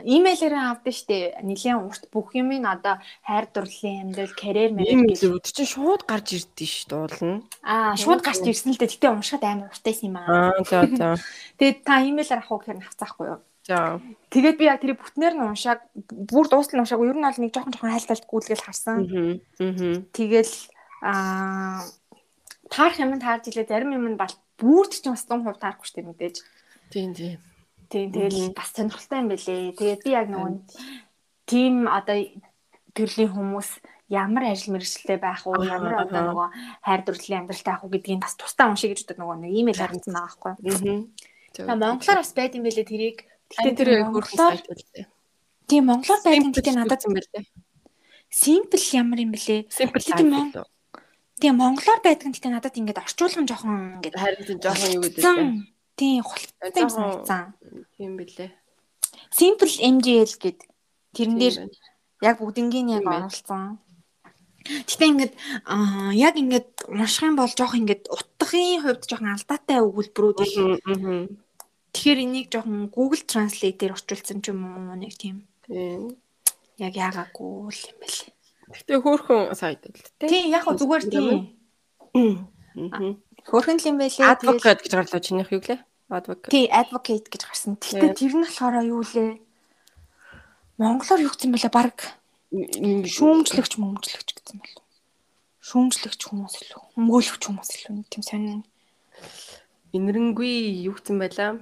[0.00, 1.44] имэйлээрээ авдсан штэ.
[1.44, 5.20] Нилийн урт бүх юм ин одоо хайр дурлалын амьдрал, карьер мэрэг гэж.
[5.28, 7.44] л чинь шууд гарч ирдээ ш дуулна.
[7.60, 8.96] Аа шууд гарч ирсэн л дээ.
[8.96, 10.56] Гэтэ уншихад амар уртайсан юм аа.
[10.56, 11.08] Аа за за.
[11.60, 13.40] Тэгээд та имэйлээр авах уу гэхээр авцаахгүй юу?
[13.62, 14.02] За.
[14.34, 17.14] Тэгээд би яг тэр бүтнээр нь уншааг бүр дуустал нь уншаагүй.
[17.14, 19.06] Ер нь бол нэг жоохон жоохон хайлталт гүйлгээл харсан.
[19.62, 20.10] Мгм.
[20.10, 20.54] Тэгэл
[21.06, 21.86] аа
[22.66, 26.36] таарах юм таарж илээ зарим юм нь бол бүрд ч бас 100% таарахгүй штэ мэдээж.
[26.90, 27.38] Тийм тийм.
[27.86, 29.78] Тийм тэгэл бас сонирхолтой юм бэлээ.
[29.78, 30.52] Тэгээд би яг нөгөө
[31.46, 32.18] тийм одоо
[32.98, 33.70] төрлийн хүмүүс
[34.10, 36.48] ямар ажил мэргэжилтэй байх уу, ямар одоо нөгөө
[36.82, 40.12] хайр дурлалын амьдралтай байх уу гэдгийг бас тусдаа уншия гэж боддог нөгөө нэг имэйл хариулсан
[40.12, 40.52] байгаа байхгүй.
[40.66, 40.98] Мгм.
[41.52, 43.18] Та монголоор бас байд юм бэлээ тэрийг.
[43.52, 45.06] Гэтэ тэр хөрхөн монголоор сайт үлдээ.
[45.68, 47.44] тийм монголоор байд юм гэдэг надад юм байлээ.
[48.32, 49.68] simple ямар юм бэлээ.
[49.68, 50.64] Simple л.
[51.42, 55.66] Тийм монголоор байдаг нь гэтээ надад ингээд орчуулган жоохон ингээд Харин жоохон юу гэдэг вэ?
[55.98, 57.42] Тийм хулцтай юм санагдсан.
[57.98, 58.50] Тийм билээ.
[59.34, 60.58] Simple MGL гэд
[61.18, 61.56] тэрэн дээр
[62.22, 63.82] яг бүгднгийн яг оруулсан.
[64.62, 65.34] Гэтэ ингээд
[66.14, 70.54] яг ингээд унших юм бол жоох ингээд утгын хувьд жоохон алдаатай өгүүлбэрүүд их.
[71.92, 76.16] Тэгэхээр энийг жоохон Google Translate дээр орчуулсан ч юм уу нэг тийм Тийм.
[76.80, 78.20] яг яагаагүй л юм байл.
[78.72, 80.28] Гэтэ хөөрхөн сайт л тээ.
[80.32, 81.52] Тийм яг хөө зүгээр тийм.
[82.16, 83.20] Мгм.
[83.44, 84.24] Хөөрхөн л юм байлээ.
[84.24, 85.80] Advocate гэж гарлаа чинийх юу гэлээ?
[86.12, 86.52] Advocate.
[86.52, 87.76] тий advocate гэж гарсан.
[87.76, 88.16] Гэтэ Тийм.
[88.16, 89.40] тэр нь болохоор юу лээ?
[90.80, 91.96] Монголоор юу гэсэн бэлээ баг
[92.52, 94.76] шүүмжлэгч мөмжлэгч гэсэн бол.
[95.60, 96.82] Шүүмжлэгч хүмүүс илүү.
[97.00, 98.60] Өмгөөлөгч хүмүүс илүү нэг тийм сонин.
[99.96, 101.60] Инэрэнгүй юу гэсэн байлаа?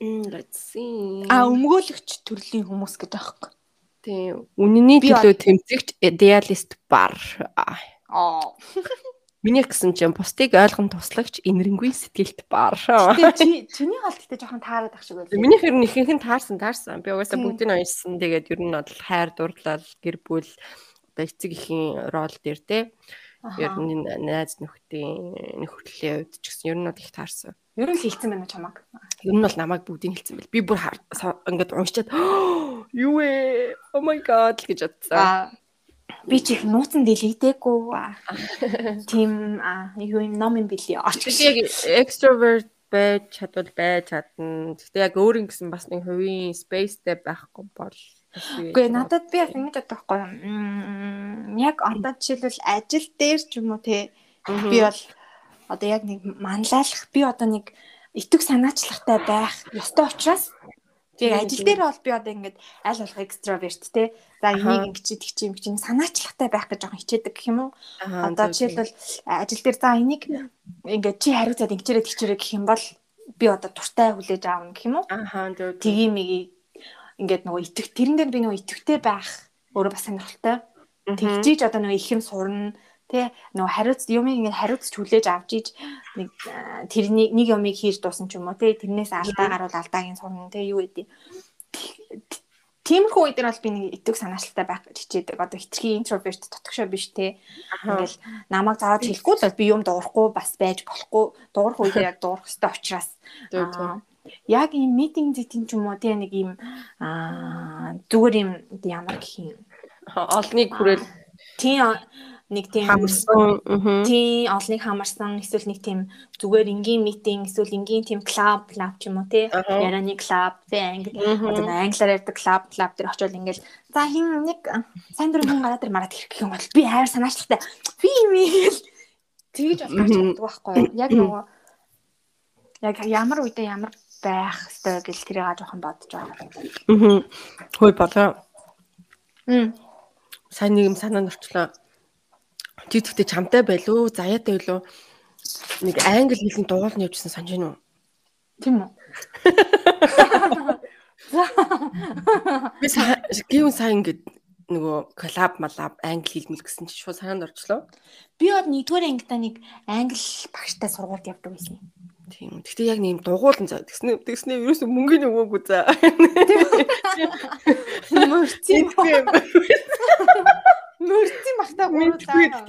[0.00, 1.28] See.
[1.28, 3.52] А өмгөөлөгч төрлийн хүмүүс гэдэг аахгүй.
[4.00, 4.48] Тийм.
[4.56, 7.12] Үнэний төлөө тэмцэгч idealist бар.
[7.52, 7.76] Аа.
[9.44, 12.80] Миний гэсэн чинь бусдыг ойлгон туслагч инэрэнгүй сэтгэлт бар.
[13.36, 15.36] Чи чиний гол гэхдээ жоохон таарад ах шиг байлаа.
[15.36, 17.04] Миний хэрэг ихэнх нь таарсан таарсан.
[17.04, 18.16] Би угаасаа бүгдийг нь уншсан.
[18.16, 20.48] Тэгээд ер нь бол хайр дурлал, гэр бүл
[21.12, 22.96] одоо эцэг эхийн рол дээр те.
[23.60, 27.52] Ер нь найз нөхдийн нөхөрлөлийн хувьд ч гэсэн ер нь бол их таарсан.
[27.78, 28.82] Ер нь хилцэн байна чамаг?
[29.22, 30.50] Ер нь бол намайг бүгдийг хэлсэн бэл.
[30.50, 30.80] Би бүр
[31.46, 32.08] ингээд уншчаад
[33.06, 33.74] юу вэ?
[33.94, 35.54] Oh my god гэж бодсон.
[36.26, 37.78] Би чи их нууцсан дэлгдээгүй.
[39.06, 39.62] Тим
[40.02, 40.98] юу юм ном юм бэлээ.
[40.98, 41.70] Тэгвэл яг
[42.02, 44.74] extrovert байж чадвал байж чадна.
[44.74, 49.38] Гэхдээ яг өөр юм гэсэн бас нэг хувийн spaceтэй байхгүй бол бас Үгүй надад би
[49.38, 51.62] яг ингэж боддог байхгүй юу.
[51.62, 54.10] Яг одоо жишээлбэл ажил дээр ч юм уу те
[54.46, 55.00] би бол
[55.70, 57.70] одоо яг нэг манлайлах би одоо нэг
[58.12, 60.50] итг санаачлагтай байх ёстой учраас
[61.20, 61.66] Тийм, ажил тийм.
[61.68, 65.84] дээр бол би одоо ингэж аль болох экстраверт те за энийг ингэж идэх чинь ингэж
[65.84, 67.70] санаачлагтай байх гэж жоохон хичээдэг гэх юм уу?
[68.00, 68.96] Одоо жишээлбэл
[69.28, 70.22] ажил дээр за энийг
[70.88, 72.84] ингээд чи хариуцаад ингэчээрээ тэгчээрээ гэх юм бол
[73.36, 75.04] би одоо туртай хүлээж аавна гэх юм уу?
[75.04, 75.76] Зөв.
[75.76, 76.40] тгий миги
[77.20, 79.28] ингээд нөгөө итг тэрэн дээр би нөгөө итгэвтэй байх
[79.76, 80.56] өөрөө бас сонирхолтой.
[81.04, 82.72] Тэгжиж одоо нөгөө их юм сурна
[83.10, 85.66] тэ нөгөө хариуц юмыг ингээд хариуцч хүлээж авч иж
[86.14, 86.30] нэг
[86.86, 90.46] тэрний нэг юмыг хийж дуусна ч юм уу тэ тэрнээс алдаа гарвал алдааг нь сурна
[90.46, 91.06] тэ юу гэдэг
[92.90, 95.38] Тиймэрхүү үед бол би нэг итг санаачлалтай байх гэж хичээдэг.
[95.38, 97.38] Одоо хитрхи интроверт дотгошоо биш те.
[97.70, 98.02] Ахаа.
[98.02, 98.16] Ингээл
[98.50, 101.24] намайг заавал хэлэхгүй л бол би юм дуурахгүй бас байж болохгүй.
[101.54, 103.14] Дуурах үедээ яг дуурах хэрэгтэй учраас
[104.50, 106.58] яг ийм митинг зэтин ч юм уу те нэг ийм
[108.10, 108.50] зүгээр юм
[108.82, 109.62] ямар гэх юм.
[110.10, 111.04] Олныг хүрэл
[111.60, 111.94] Тийм
[112.50, 113.62] нэг тийм хамарсан.
[114.02, 116.10] Тийм олныг хамарсан эсвэл нэг тийм
[116.42, 119.78] зүгээр энгийн митинг эсвэл энгийн тийм клуб клуб ч юм уу те Аха.
[119.78, 123.62] яраны клуб те англи одоо англиар ярьдаг клуб клуб дээр очиод ингээл
[123.94, 124.60] за хин нэг
[125.14, 127.62] сайн дурын хүн гараад ир мараад ирэх юм бол би хайр санаачлагтай
[128.02, 128.78] би мэл
[129.54, 131.42] тэгж бол гарч чаддаг байхгүй яг нөгөө
[132.82, 136.36] яг ямар үедээ ямар байх ёстой гэл тэрийг жоохон бодож байгаа.
[136.88, 137.24] Мгм.
[137.78, 138.28] Хөөе болоо.
[139.46, 139.74] Мм.
[140.50, 141.72] Сайн нэг юм санаанд орчлоо.
[142.88, 144.80] Чи тэгтээ чамтай байлуу, заяатай байлуу.
[145.84, 147.78] Нэг англи хэлний дуулан явжсан санаж байна уу?
[148.64, 148.90] Тийм үү?
[152.80, 152.86] Би
[153.50, 154.20] гівэн сайн ингээд
[154.70, 157.86] нөгөө коллаб малаб англи хэлмэл гэсэн чи шууд санаанд орчлоо.
[158.38, 159.58] Би бол нэгдүгээр ангидаа нэг
[159.90, 160.22] англи
[160.54, 161.86] багштай сургуульд явдаг байсан юм.
[162.30, 162.62] Тийм.
[162.62, 163.82] Гэхдээ яг нэм дугуулan заа.
[163.82, 165.90] Тэгснэ тэгснэ ерөөсө мөнгөний өгөөгүй за.
[168.14, 169.26] Мөрцөн Мэдгүй юм.
[171.00, 172.64] Мөрцөн багтаа гурлаа.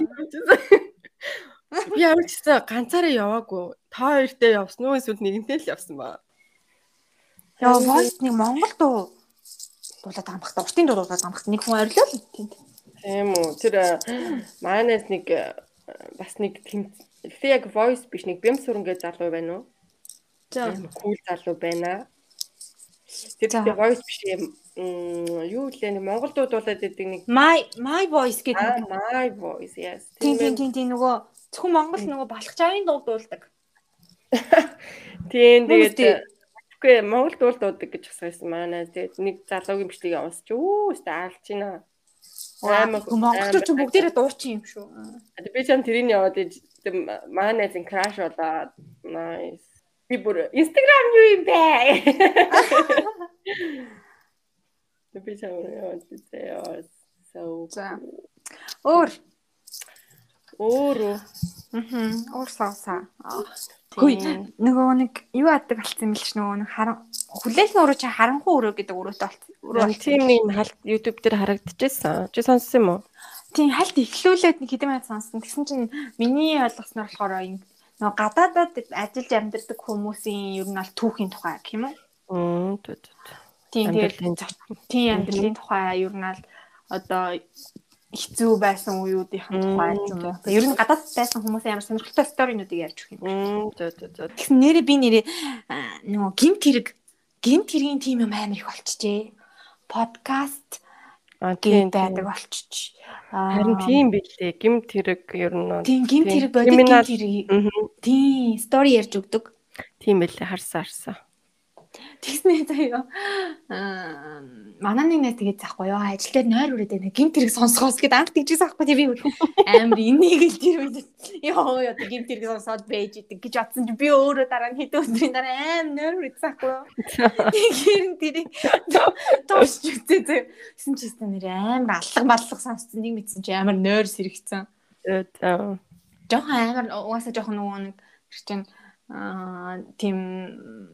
[1.92, 3.76] Би ямар ч гэсэн ганцаараа яваагүй.
[3.92, 6.20] Та хоёртой явсан уу эсвэл нэгэнтэй л явсан ба.
[7.60, 8.96] Яа, voice нэг Монгол дуу
[10.02, 10.64] дуулаад амхах.
[10.64, 11.46] Уртын дуу дуулаад амхах.
[11.48, 12.52] Нэг хүн орилоо л тэнд.
[13.00, 13.48] Тийм үү.
[13.60, 13.74] Тэр
[14.60, 15.24] манайс нэг
[16.18, 16.60] бас нэг
[17.22, 19.62] Гэтэ яг voice биш нэг бэм сүрэнгээ залуу байна уу?
[20.50, 20.74] За.
[20.98, 22.10] Кул залуу байна.
[23.38, 24.42] Тэр ихтэй voice биш юм.
[24.76, 28.88] Юу лээ нэг Монгол дуудуулаад байдаг нэг My my voice гэдэг.
[28.88, 30.08] my voice yes.
[30.16, 31.14] Тийм тийм Тийм тийм нөгөө
[31.52, 33.52] зөвхөн Монгол нөгөө балхчаавын дуу дуулдаг.
[35.32, 36.24] тийм тэгээд
[36.82, 38.88] Үгүй Монгол дуул дуудаг гэж асуусан манай.
[38.90, 41.84] Тэгээд нэг залуугийн бичлэгийг авсч үү өстө алж байна.
[42.64, 44.86] Амар- Монголчууд ч бүгдээрээ дуучин юм шүү.
[45.54, 46.34] Би ч юм тэрийг яваад
[47.30, 48.74] манай найзын краш болоод
[49.06, 49.62] nice.
[50.10, 51.62] Би бүр Instagram юу юм бэ?
[55.12, 56.84] Би ч юм яваад үзээ.
[57.32, 57.96] So За.
[58.84, 59.10] Өөр.
[60.60, 61.16] Өөрөө
[61.72, 62.28] Мм.
[62.36, 63.08] Өөр савсаа.
[63.96, 64.16] Хүй
[64.60, 66.98] нөгөө нэг юу яадаг болсон юм л ч нөгөө нэг харан
[67.40, 69.52] хүлээлт өрөө чи харанхуй өрөө гэдэг өрөөтэй болсон.
[69.64, 72.28] Өрөө тийм нэг халт YouTube дээр харагдчихсан.
[72.28, 73.00] Чи сонссон юм уу?
[73.56, 75.40] Тийм хальт ихлүүлээд нэг хэдэн минут сонсон.
[75.40, 75.88] Тэгсэн чинь
[76.20, 77.64] миний ойлгосноор болохоор энэ
[78.00, 81.96] нөгөө гадаадад ажиллаж амьдардаг хүмүүсийн ер нь аль түүхийн тухай гэх юм уу?
[82.28, 83.12] Мм түү түү.
[83.72, 84.20] Тийм тэгээд
[84.92, 86.44] тийм амьдралын тухай ер нь аль
[86.92, 87.40] одоо
[88.12, 90.36] хэцүү байсан үеүүдийн тухай юм уу.
[90.44, 93.72] Ер нь гадаад байсан хүмүүсийн ямар сонирхолтой сторинуудыг ярьж өгөх юм.
[93.72, 94.28] Түү түү түү.
[94.36, 95.24] Тэгсэн нэрээ би нэрээ
[96.12, 96.88] нөгөө гимт хэрэг
[97.40, 99.32] гимт хэргийн тим юм амар их болчихжээ.
[99.88, 100.84] Подкаст
[101.64, 102.92] тийм байдаг болчих.
[103.32, 104.60] Харин тийм билээ.
[104.60, 107.48] Гимт хэрэг ер нь Тийм гимт хэрэг бодит гимт хэрэг.
[108.04, 109.56] Тийм стори ярьж өгдөг.
[109.96, 110.52] Тийм билээ.
[110.52, 111.16] Харсан харсан.
[112.22, 113.02] Тэгснэ заяа.
[113.66, 117.14] Аа манай нэг найз тэгээд заахгүй юу ажил дээр нойр үрээд байна.
[117.14, 119.06] Гимт хэрэг сонсгоос гэд анх тэгжсэн аахгүй тий би
[119.66, 120.96] амар энийг л тэр үед
[121.50, 125.02] ёо ёо гимт хэрэг сонсоод байж идэг гэж бодсон чи би өөрөө дараа нь хэдэн
[125.02, 126.84] өдрийн дараа амар нойр үрээдсэн аахгүй юу.
[127.54, 128.48] Тэгэхээр тэрийг
[129.46, 130.46] тоосч үзээ заяа.
[130.78, 134.66] Гэсэн чи өстө нэр амар аллах маллах сонссон нэг мэдсэн чи амар нойр сэрэгцэн.
[136.30, 137.96] Жохон амар угаасаа жохон нөгөө нэг
[138.30, 138.66] чинь
[139.12, 140.16] аа тийм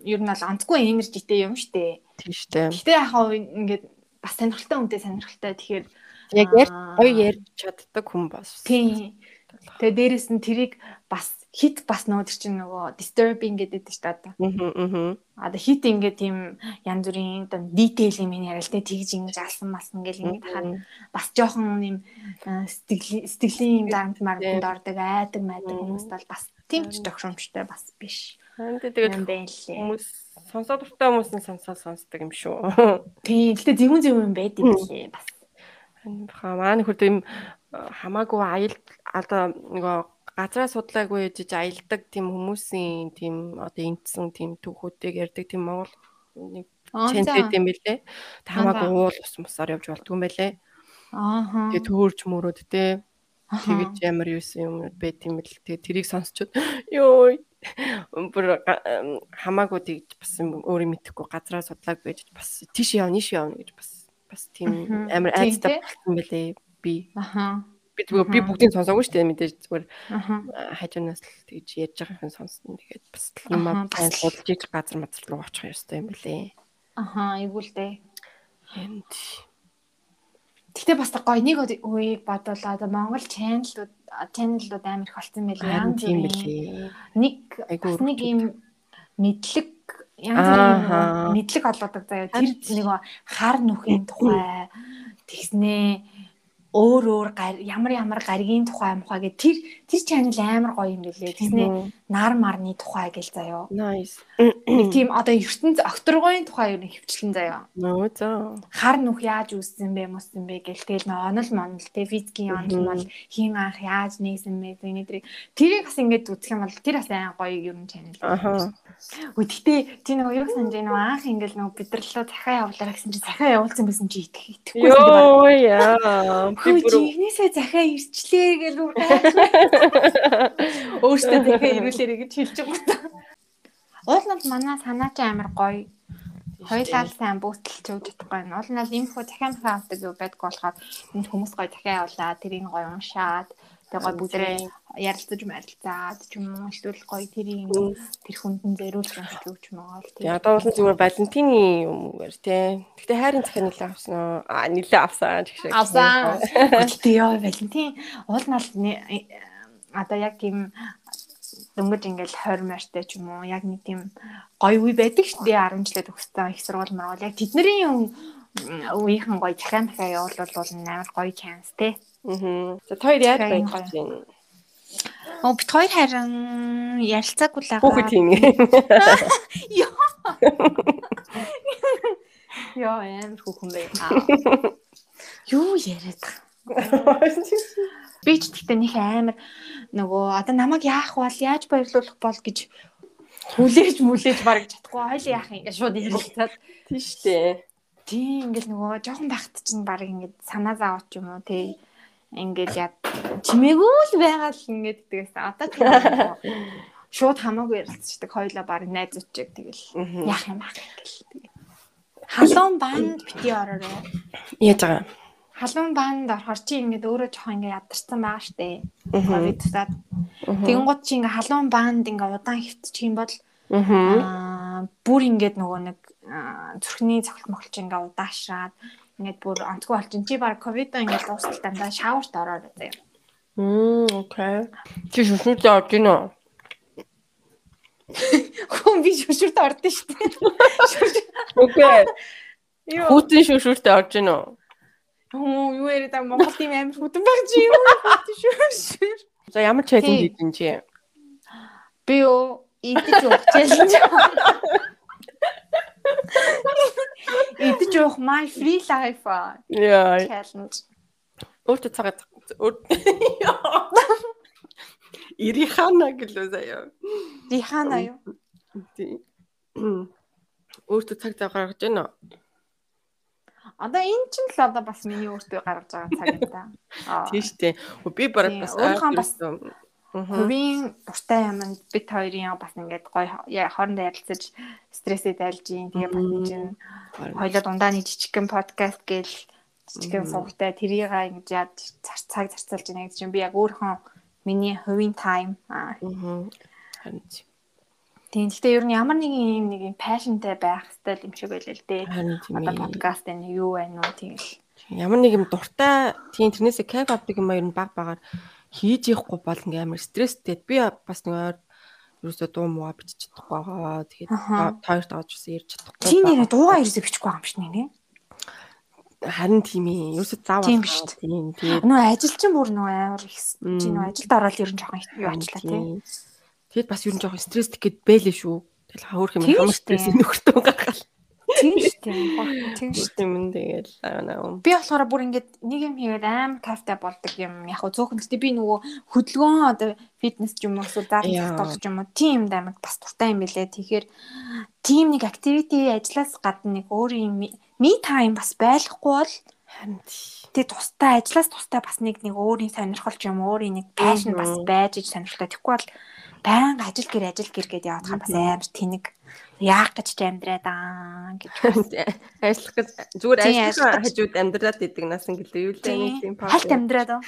[0.02, 2.02] ер нь бол онцгүй энержитэй юм штэ.
[2.18, 2.74] Тийм штэ.
[2.74, 3.85] Гэтэ яг хаа ингээд
[4.18, 5.54] бас сонирхолтой үнтэй сонирхолтой.
[5.54, 5.87] Тэгэхээр
[6.33, 8.61] Яг ярь гоё ярьж чаддаг хүн бас.
[8.68, 9.16] Тийм.
[9.81, 10.76] Тэгээ дээрэс нь тэрийг
[11.09, 14.32] бас хит бас нөгөө тэр чинь нөгөө disturbing гэдэг дээ шүү дээ одоо.
[14.37, 15.08] Мгм мгм.
[15.40, 19.37] А да хит ингээд тийм янз бүрийн одоо detail юм яриа л тэ тэгж ингэж
[19.40, 21.96] алсан малсан гэл ингээд хахад бас жоохон юм
[22.44, 27.64] аа, сэтгэлийн сэтгэлийн юм дарамт марганд ордог айдаг майдаг хүмүүст бол бас тийм ч тохиромжтой
[27.64, 28.37] бас биш.
[28.61, 30.04] Харин тэгээд хүмүүс
[30.52, 32.56] сонсоод дуртай хүмүүс нь сонсоод сонсдог юм шүү.
[33.24, 35.26] Тийм гэхдээ зөвүүн зөвүүн юм байд юм лээ бас.
[36.28, 39.98] Хаа маань хурд юм э, хамаагүй аялд одоо нөгөө
[40.38, 45.90] газраа судлаагүй жиж аялдаг тийм хүмүүсийн тийм одоо энтсэн тийм түүхүүдийг ярьдаг тийм монгол
[46.38, 47.57] нэг Аа, чэнтэд за.
[47.59, 47.98] юм бэлээ.
[48.46, 50.53] Тэг хамаагүй уул ус мусаар явж болдгүй юм байлээ.
[51.12, 51.68] Ааха.
[51.74, 53.03] Тэгээ төөрч мөрөөд те
[53.51, 55.59] тэгэж ямар юусэн юм байт юм бэл.
[55.66, 56.55] Тэгээ тэрийг сонсчод
[56.88, 57.37] ёо
[58.33, 58.62] бүр
[59.35, 64.07] хамаагүй тэгж бас өөрөө мэдхгүй газраа судлааг байж бас тийш явна ийш явна гэж бас
[64.31, 67.66] бас тийм амар Тийм, айцтай болсон байлээ би Аха.
[67.98, 69.84] Би зүгээр би бүгдийг сонсоогүй шүү дээ мэдээж зүгээр
[70.78, 75.26] хажуунаас л тэгж ярьж байгаа хүн сонсон тэгээд бас юм аа судалж иж газар мазар
[75.26, 76.54] руу очих ёстой юм байлээ.
[76.94, 77.92] Аха, айгуулдээ.
[78.78, 79.11] Энд
[80.78, 83.90] Гэтэ бас гоё нэг үеийг бодвол одоо Монгол чаналууд
[84.30, 85.74] чаналууд амар их болсон байлээ.
[85.74, 86.90] Янз тийм бүрийн билээ.
[87.18, 87.37] нэг
[87.82, 88.40] бас нэг юм
[89.18, 89.74] мэдлэг
[90.22, 92.30] янз бүрийн мэдлэг олгодог заяа.
[92.30, 92.87] Тэр нэг
[93.26, 94.70] хар нүхийн тухай
[95.26, 96.06] тэгснээ
[96.72, 97.28] өөр өөр
[97.64, 99.57] ямар ямар гаригийн тухай мухай гэ тэр
[99.88, 101.33] тэр чанал амар гоё юм билээ.
[101.33, 101.68] Тэгснээ
[102.09, 103.68] нар марны тухай гэл заяа.
[103.68, 104.20] Nice.
[104.40, 107.68] Нэг тийм одоо ертөнц окторгойн тухай юу хөвчлэн заяа.
[107.76, 108.64] Нөө зөө.
[108.72, 112.81] хар нүх яаж үүссэн бэ мөссөн бэ гэл тэгэл нөө онол монол те физикийн онол
[112.85, 115.04] мол хийн анх яаж нээсэн бэ зэний
[115.52, 118.16] тэрийг бас ингэж үзэх юм бол тэр бас айн гоё юм чанал.
[118.24, 118.72] Аха.
[119.37, 123.48] Гэхдээ тий нөгөө юу санаж нөгөө анх ингээл нөгөө бидэрлээ захаа явуулаа гэсэн чи захаа
[123.61, 126.50] явуулсан байсан чи итгэх итгэхгүй Йоо яа.
[126.58, 128.94] Хөө бүр чи ихнээсээ захаа ирчлээ гэл үр
[131.06, 133.14] өөртөө захаа ирүүлээрэ гэж хэлж байгаа юм.
[134.10, 135.86] Уул нь манай санаа чи амар гоё
[136.58, 138.58] Хоёлаа л сайн бүүтэлч өгч чадахгүй байна.
[138.58, 140.74] Уул нь бол иймэрхүү дахиад дахиад авдаг юу байдг болохоор
[141.14, 143.48] энд хүмүүс гоё дахиад явуулаа, тэрийг гоё уншаад,
[143.88, 144.57] тэгээ гоё бүгдээ
[144.98, 147.68] ярилцаж марилцаад ч юм уу эсвэл гоё тэрийг
[148.24, 152.85] тэр хүндэн зөриүүлж уншиж өгч магаал Тэгээ одоо бол зүгээр Валентины юмэр тий.
[153.01, 154.38] Гэтэ хайрын захиа нэлээ авсан уу?
[154.48, 155.72] Аа нэлээ авсан ч гэх шиг.
[155.72, 156.40] Авсан.
[156.85, 157.88] Гэтэ яа Валентин
[158.29, 159.24] уул бол нэ-
[159.96, 160.72] одоо яг юм
[161.79, 164.11] дөнгөж ингээл 20 морьтой ч юм уу яг нэг тийм
[164.61, 168.12] гоё үе байдаг шүү дээ 10 жилээ төгссөн их сургууль маргал яг тэдний юм
[168.59, 171.96] үеийнхэн гоё дахиад дахиад явуулвал амар гоё chance те.
[172.28, 172.76] Аа.
[172.88, 173.84] За хоёр яаж байж гоё.
[173.88, 174.24] чинь.
[175.42, 176.32] Оо бит хоёр харин
[177.00, 178.26] ярилцаагүй л Хүүхэд тийм.
[182.76, 183.86] Яа амар хүүхэн бай.
[185.48, 187.16] Юу яриад байгаа.
[188.26, 189.36] Би ч гэхдээ нэг амар
[189.96, 192.68] нөгөө одоо намайг яах бол яаж баярлуулах бол гэж
[193.56, 196.52] хүлээж мүлээж бараг чадахгүй хойлоо яах юм шууд ярилцаад
[196.92, 197.64] Тийм штэ.
[198.04, 201.78] тийм ингээд нөгөө жоохон байхад чинь бараг ингээд санаа заавч юм уу тий
[202.32, 202.90] ингээд яа
[203.46, 205.76] чимээгүй л байгаа л ингээд тэгээс одоо ч
[207.08, 209.84] шууд хамаагүй ярилцдаг хойлоо бараг найзуучиг тэгэл.
[209.96, 210.28] Мгм.
[210.28, 211.58] яах юм ах гэл тэгээ
[212.28, 213.88] халуун банд бити ороорой
[214.60, 215.04] Яаж байгаа?
[215.56, 218.68] халуун банд орохоор чи ингээд өөрөө жоохон ингээд ядарсан байгаа штэ.
[219.10, 219.90] Ковид тусаад
[220.44, 223.32] тэгэнгუთ чи ингээд халуун банд ингээд удаан хөвтчих юм бол
[223.72, 228.72] аа бүр ингээд нөгөө нэг аа, зүрхний цохол мохолч ингээ удаашраад
[229.18, 232.94] ингээд бүр онцгой болчин чи баг ковид ингээд дуустал дандаа шаурт ороод заяа.
[233.59, 234.70] Мм, окей.
[235.11, 236.31] Чи шүшүүтэй орж гинэ үү?
[238.70, 241.26] Хүн би шүшүрт ордон шүү дээ.
[241.59, 242.07] Окей.
[243.11, 244.46] Хүүтэн шүшүүтэй орж гинэ үү?
[245.35, 247.74] Хөө юу яриад байгаа Монгол тийм амар хүтэн баг чи юу
[248.38, 249.18] шүшүр.
[249.52, 250.22] За ямар чаленж Тийм.
[250.22, 250.81] хийдэн чи?
[252.07, 253.98] Би юу идэж challenge.
[257.58, 259.24] Идэж уух my free life
[259.68, 260.18] Яа.
[260.26, 260.86] challenge.
[261.68, 262.18] Өөртөө цагаад
[265.38, 266.90] Ирихана гэлээ заяа.
[267.50, 268.18] Рихана юу?
[268.96, 269.22] Тийм.
[270.88, 272.14] Өөртөө цаг зав гаргаж байна уу?
[273.78, 276.62] Одоо энэ ч л одоо бас миний өөртөө гаргаж байгаа цаг юм да.
[277.30, 277.78] Тийм штэ.
[278.16, 279.38] Би бараг бас өөрийнхөө бас-.
[280.12, 283.12] Хувийн дуртай юмд бид хоёрын бас ингээд
[283.52, 284.56] яа, хоорондоо ярилцаж
[284.88, 285.92] стрессээ дайлж юм.
[285.92, 286.68] Тэгээ бас энэ чинь
[287.36, 289.34] хоёлоо дундаа нэг жижигхэн подкаст гээл
[289.84, 293.36] жижигхэн сувгтай тэрийг ингэж яад цар цаг зарцуулж байна гэж юм.
[293.36, 294.00] Би яг өөрийнхөө
[294.48, 296.00] миний хувийн тайм аа.
[296.00, 297.44] Харин тийм.
[298.32, 298.48] тийм.
[298.48, 301.84] Гэхдээ ер нь ямар нэгэн юм нэг юм passionтэй байх хэрэгтэй юм шиг байлаа л
[301.84, 302.04] дээ.
[302.56, 304.48] Одоо подкаст энэ юу байна уу тийм л.
[304.88, 308.20] Ямар нэг юм дуртай тийм тэрнээсээ кайф авдаг юм аа ер нь баг багаар
[308.72, 310.57] хийж явахгүй бол ингээм амар стресстэй.
[310.61, 311.57] Би бас нэг ойр
[312.22, 314.04] ерөөсөө дуу мууа бичиж чадахгүй байгаа.
[314.09, 314.31] Тэгээд
[314.85, 316.02] тойрт авч үсэн ярьж чадахгүй.
[316.02, 316.48] Нэрээ байгаа.
[316.50, 317.83] дуугаа ерөөсөө бичихгүй юм шиг нэ.
[319.18, 320.14] Харин тийм ээ.
[320.18, 320.96] Ерөөсөө заавал Тийм биш?
[321.18, 321.81] Тийм тийм.
[321.83, 325.62] Нөө ажилчин бүр нөө амар их чи нөө ажилд ороод ер нь жоохон юу ачлаа
[325.62, 326.02] тийм.
[326.70, 328.59] Тэгэд бас ер нь жоохон стресстэй гэд бэлээ шүү.
[328.88, 331.02] Тэгэл хавар юм хамар стресс нөхөртөө гаргал.
[331.48, 332.74] Тийм шүү дээ.
[332.76, 333.24] Тийм шүү дээ.
[333.24, 334.61] Юм тэгэл аа.
[334.61, 337.64] Би болохоор бүр ингээд нэг юм хийгээд амар кайфтай болдог юм.
[337.64, 338.78] Яг хөө зөөхөн гэхдээ би нөгөө
[339.16, 341.56] хөдөлгөөн одоо фитнес ч юм уу эсвэл Яа.
[341.56, 343.64] татвар ч юм уу тийм юмд амар бас дуртай юм билээ.
[343.72, 344.04] Тэгэхээр
[344.84, 349.34] тийм нэг activity ажлаас гадна нэг өөрийн me time бас байхгүй бол
[349.68, 350.00] Харин
[350.56, 354.56] тэг тустай ажлаас тустай бас нэг нэг өөрийн сонирхол ч юм өөрийн нэг passion бас
[354.64, 355.48] байж иж сонирхолтой.
[355.52, 355.88] Тэгэхгүй бол
[356.40, 359.04] баян ажил гэр ажил гэр гэдээ яваад хаа бас амар тэнэг
[359.60, 361.52] яах гэж амьдраад аа гэж
[362.46, 366.52] Ажиллах гэж зүгээр Тийм, ажиллах хажууд амьдраад идэг насан гэлээ юу л нэг тийм пауз.
[366.54, 367.22] Хальт амьдраад оо.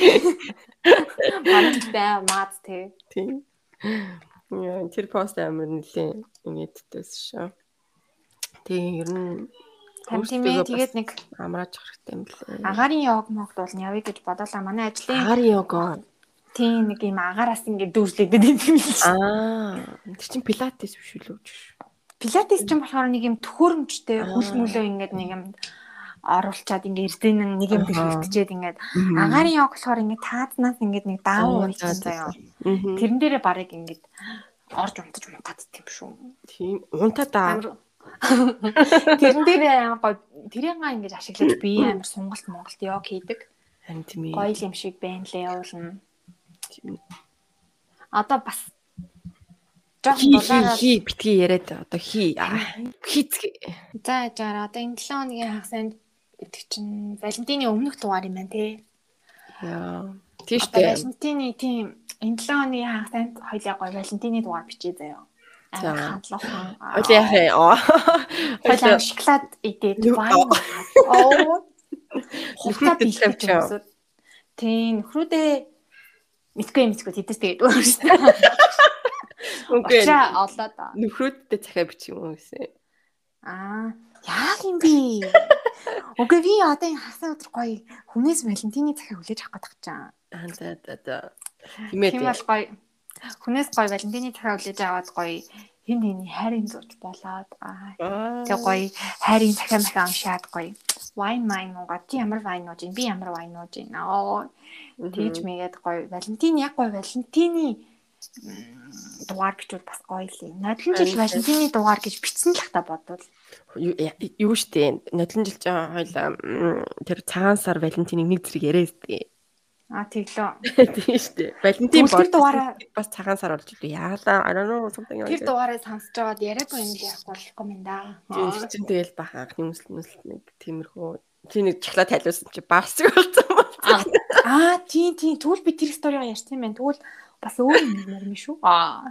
[1.46, 2.90] Мандтай маад тий.
[3.12, 3.46] Тийм.
[4.50, 7.54] Яа, тэр пост амар нэлээ ингэдтэйс шүү.
[8.66, 9.46] Тийм ер нь
[10.10, 12.66] Тань тийм ээ тэгээд нэг амрааж хэрэгтэй юм лээ.
[12.66, 14.66] агарын йог могд бол явъя гэж бодоолаа.
[14.66, 16.02] Манай ажлын Агаар йога.
[16.56, 19.06] Тийм нэг юм агаараас ингээд дүүрлэгдээд юм юм шиг.
[19.06, 19.80] Аа,
[20.18, 21.38] тэр чин пилатес биш үү лөө?
[22.20, 24.30] Пилатес ч юм болохоор нэг юм төхөөрөмжтэй Аа.
[24.34, 25.42] хөл мөлөө ингээд нэг юм
[26.20, 28.76] оруулчаад ингээд эрдэнэ нэг юм бэлтгэжээд ингээд
[29.16, 32.32] агарын йог болохоор ингээд таазнаас ингээд нэг Аа, болчихсон за, заяа.
[32.60, 34.04] Тэрэн дээрээ барыг ингээд
[34.76, 36.10] орж унтаж унтаад тийм шүү.
[36.44, 36.84] Тийм.
[36.92, 37.44] Унтаа да.
[37.56, 37.80] Амар
[38.20, 40.16] Тэрэн дээрээ амар гоё
[40.52, 43.48] тэрийг ингээд ашиглаж би амар сонголт Монголд йог хийдэг.
[43.86, 44.36] Харин тийм ээ.
[44.36, 46.00] Гоё юм шиг байна лээ явуулна.
[48.10, 48.58] Одоо бас
[50.02, 52.34] жоохон дулаараа хи битгий яриад одоо хи.
[52.38, 52.58] Аа,
[53.04, 54.00] Хийцгээ.
[54.04, 55.92] за яжаар одоо энэ 7 хоногийн хагасанд
[56.40, 58.80] гэдэг чинь Валентины өмнөх дугаар юм байна те.
[59.62, 60.16] Яа.
[60.40, 60.96] Одоо штэ.
[60.96, 65.22] Валентины тийм энэ 7 хоногийн хагасанд хоёлаа гоё Валентины дугаар бичээ заяа.
[65.70, 67.52] Вэ?
[67.52, 67.76] Аа.
[68.64, 70.50] Хоёлаа шоколад идээд вайн.
[71.06, 71.62] Оо.
[72.10, 73.62] Бэлтгэж тавьчаа.
[73.62, 73.84] юмсууд.
[74.58, 75.69] Тийм нөхрүүдээ
[76.58, 78.18] мэдгүй юм мэдгүй тэдэс тэгээд өөр шүү дээ.
[79.74, 80.00] Үгүй.
[80.02, 80.86] Очаа олоо да.
[80.98, 82.66] Нөхрөөддөө цахиа бичих юм уу гэсэн.
[83.46, 83.94] Аа,
[84.26, 85.30] яах юм бэ?
[86.20, 87.76] Үгүй би одоо энэ хасан өдөр гоё
[88.12, 90.10] хүнээс Валентины захиа хүлээж авах гэдэг чам.
[90.34, 91.16] Аа за за за.
[91.94, 92.10] Тимээ.
[92.12, 92.64] Тийм бол гоё
[93.46, 95.38] хүнээс гоё Валентины захиа хүлээж аваад гоё
[95.86, 98.44] хин хин хайрын зурж болоод аа Аа.
[98.44, 98.90] тэг гоё
[99.24, 100.70] хайрын захиа махаа уншаад гоё
[101.20, 104.48] wine mine муугаа чи ямар wine ууж ин би ямар wine ууж ин аа
[104.98, 107.66] тэгж мэгээд гоё Валентин яг гоё Валентины
[109.28, 110.60] дугаар бичвэл бас гоё л юм.
[110.60, 113.22] Нодлон жил Валентины дугаар гэж бичсэн л та бодвол.
[113.76, 115.00] Юу штэ?
[115.12, 116.36] Нодлон жил чинь хоёлаа
[117.06, 119.32] тэр цагаан сар Валентиныг нэг зэрэг яриа сте.
[119.90, 120.62] А теглөө.
[120.94, 121.50] Тийм штэ.
[121.66, 123.90] Валентин Тэгвэл тэр бол дугаараа- бас цагаан сар болж идэв.
[123.90, 125.48] Яалаа I don't know something like Тэр that.
[125.50, 127.98] дугаарыг сонсож байгаад яриаггүй юм яахгүй болохгүй юм да.
[128.30, 131.10] Тэр чинь тэгэл бах анхны үсэл мүсэл нэг тиймэрхүү
[131.50, 134.14] чи нэг чахла тайлуулсан чи багсаг болсон байна.
[134.46, 136.78] Аа тийм тийм тэгвэл би тэр сторигаа ярьсан юм байна.
[136.78, 137.00] Тэгвэл
[137.42, 138.56] бас өөр юм ярина шүү.
[138.62, 139.10] Аа.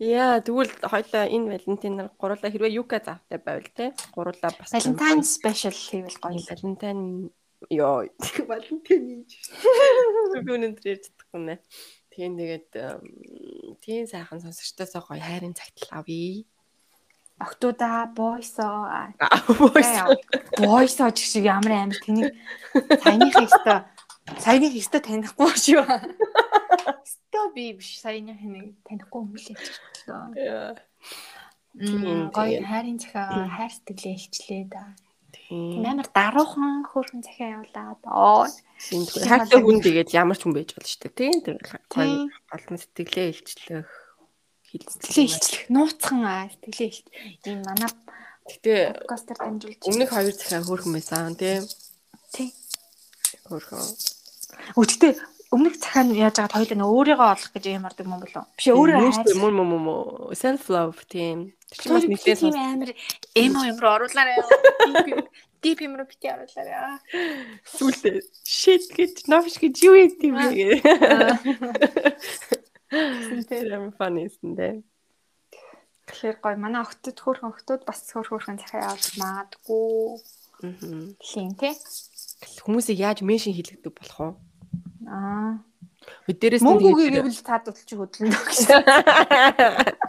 [0.00, 3.92] Яа тэгвэл хоёлаа энэ Валентинаар гурлаа хэрвээ юка завтай байвал те.
[4.16, 6.40] Гурлаа бас Valentine special хийвэл гоё.
[6.48, 7.30] Валентин
[7.70, 8.08] ёо
[8.48, 9.32] Валентин ийж.
[10.40, 11.56] Өнөөдөр ярьж чадахгүй нэ.
[12.14, 12.68] Тийм тэгээд
[13.82, 16.44] тийм сайхан сонсогчдоосоо гоё хайрын цагт л авъя.
[17.38, 19.10] Октода бойсоо.
[19.58, 19.92] Бойс.
[20.58, 22.30] Бойсоо ч шиг ямар амар тэнийг
[23.02, 23.74] саяных өстө
[24.38, 25.82] саяных өстө танихгүй шүү.
[27.02, 30.30] Өстө би биш саяных нэг танихгүй юм л ячихлаа.
[30.38, 30.72] Яа.
[31.74, 34.94] Мм Тийм, гоё хайрын захиа хайр сэтгэлээ илчлээ да.
[35.34, 35.82] Тийм.
[35.84, 38.00] Амар даруухан хөөрхөн захиа явуулаад.
[38.06, 38.46] Оо.
[38.78, 41.18] Тийм Тийм тэгэхээр хайртай хүн тэгээд ямар ч хүн байж болно шүү дээ.
[41.18, 41.56] Тийм Тийм.
[41.90, 42.30] тийм.
[42.50, 43.90] Голон сэтгэлээ илчлэх
[44.74, 47.06] Сэтгэлээ илчлэх нууцхан аа сэтгэлээ илч.
[47.46, 47.90] Ийм манай
[48.44, 49.80] Гэтэ подкастер дамжуулж.
[49.88, 51.62] өмнөх хоёр захиа хөөрхөн байсан тийм.
[52.34, 52.48] тий.
[53.48, 53.80] Хөөрхөн.
[54.76, 55.12] Өчтөө
[55.54, 58.44] өмнөх захаа нь яаж байгаад хоёулаа нөө өөрийгөө олох гэж юм ордог юм болов.
[58.58, 59.38] Биш өөрөө хайр.
[59.38, 61.54] мөн мөн мөн self love тийм.
[61.70, 62.90] Тэр нэгэн тийм амар
[63.38, 64.42] эмо юм руу оруулаарай.
[65.62, 66.98] Дип юм руу бити оруулаарай.
[67.70, 70.68] сүлдээ shit гэж новш гэж юу юм бэ гэ.
[73.48, 74.82] Тэр юм фанисэн дээ.
[76.10, 80.20] Тэгэхээр гоё манай охтод хөөрхөн охтод бас хөөр хөөрхөн захиа явуулж маадгүй.
[80.66, 81.16] Мгм.
[81.16, 81.74] Хийн тий.
[82.60, 84.28] Хүмүүсийг яаж меншин хийлгдэг болох вэ?
[85.08, 85.58] Аа.
[86.28, 88.58] Дээрээс нь Мөнгөгүй тэгээд- гэвэл та дуталж хөдлөнө гэж.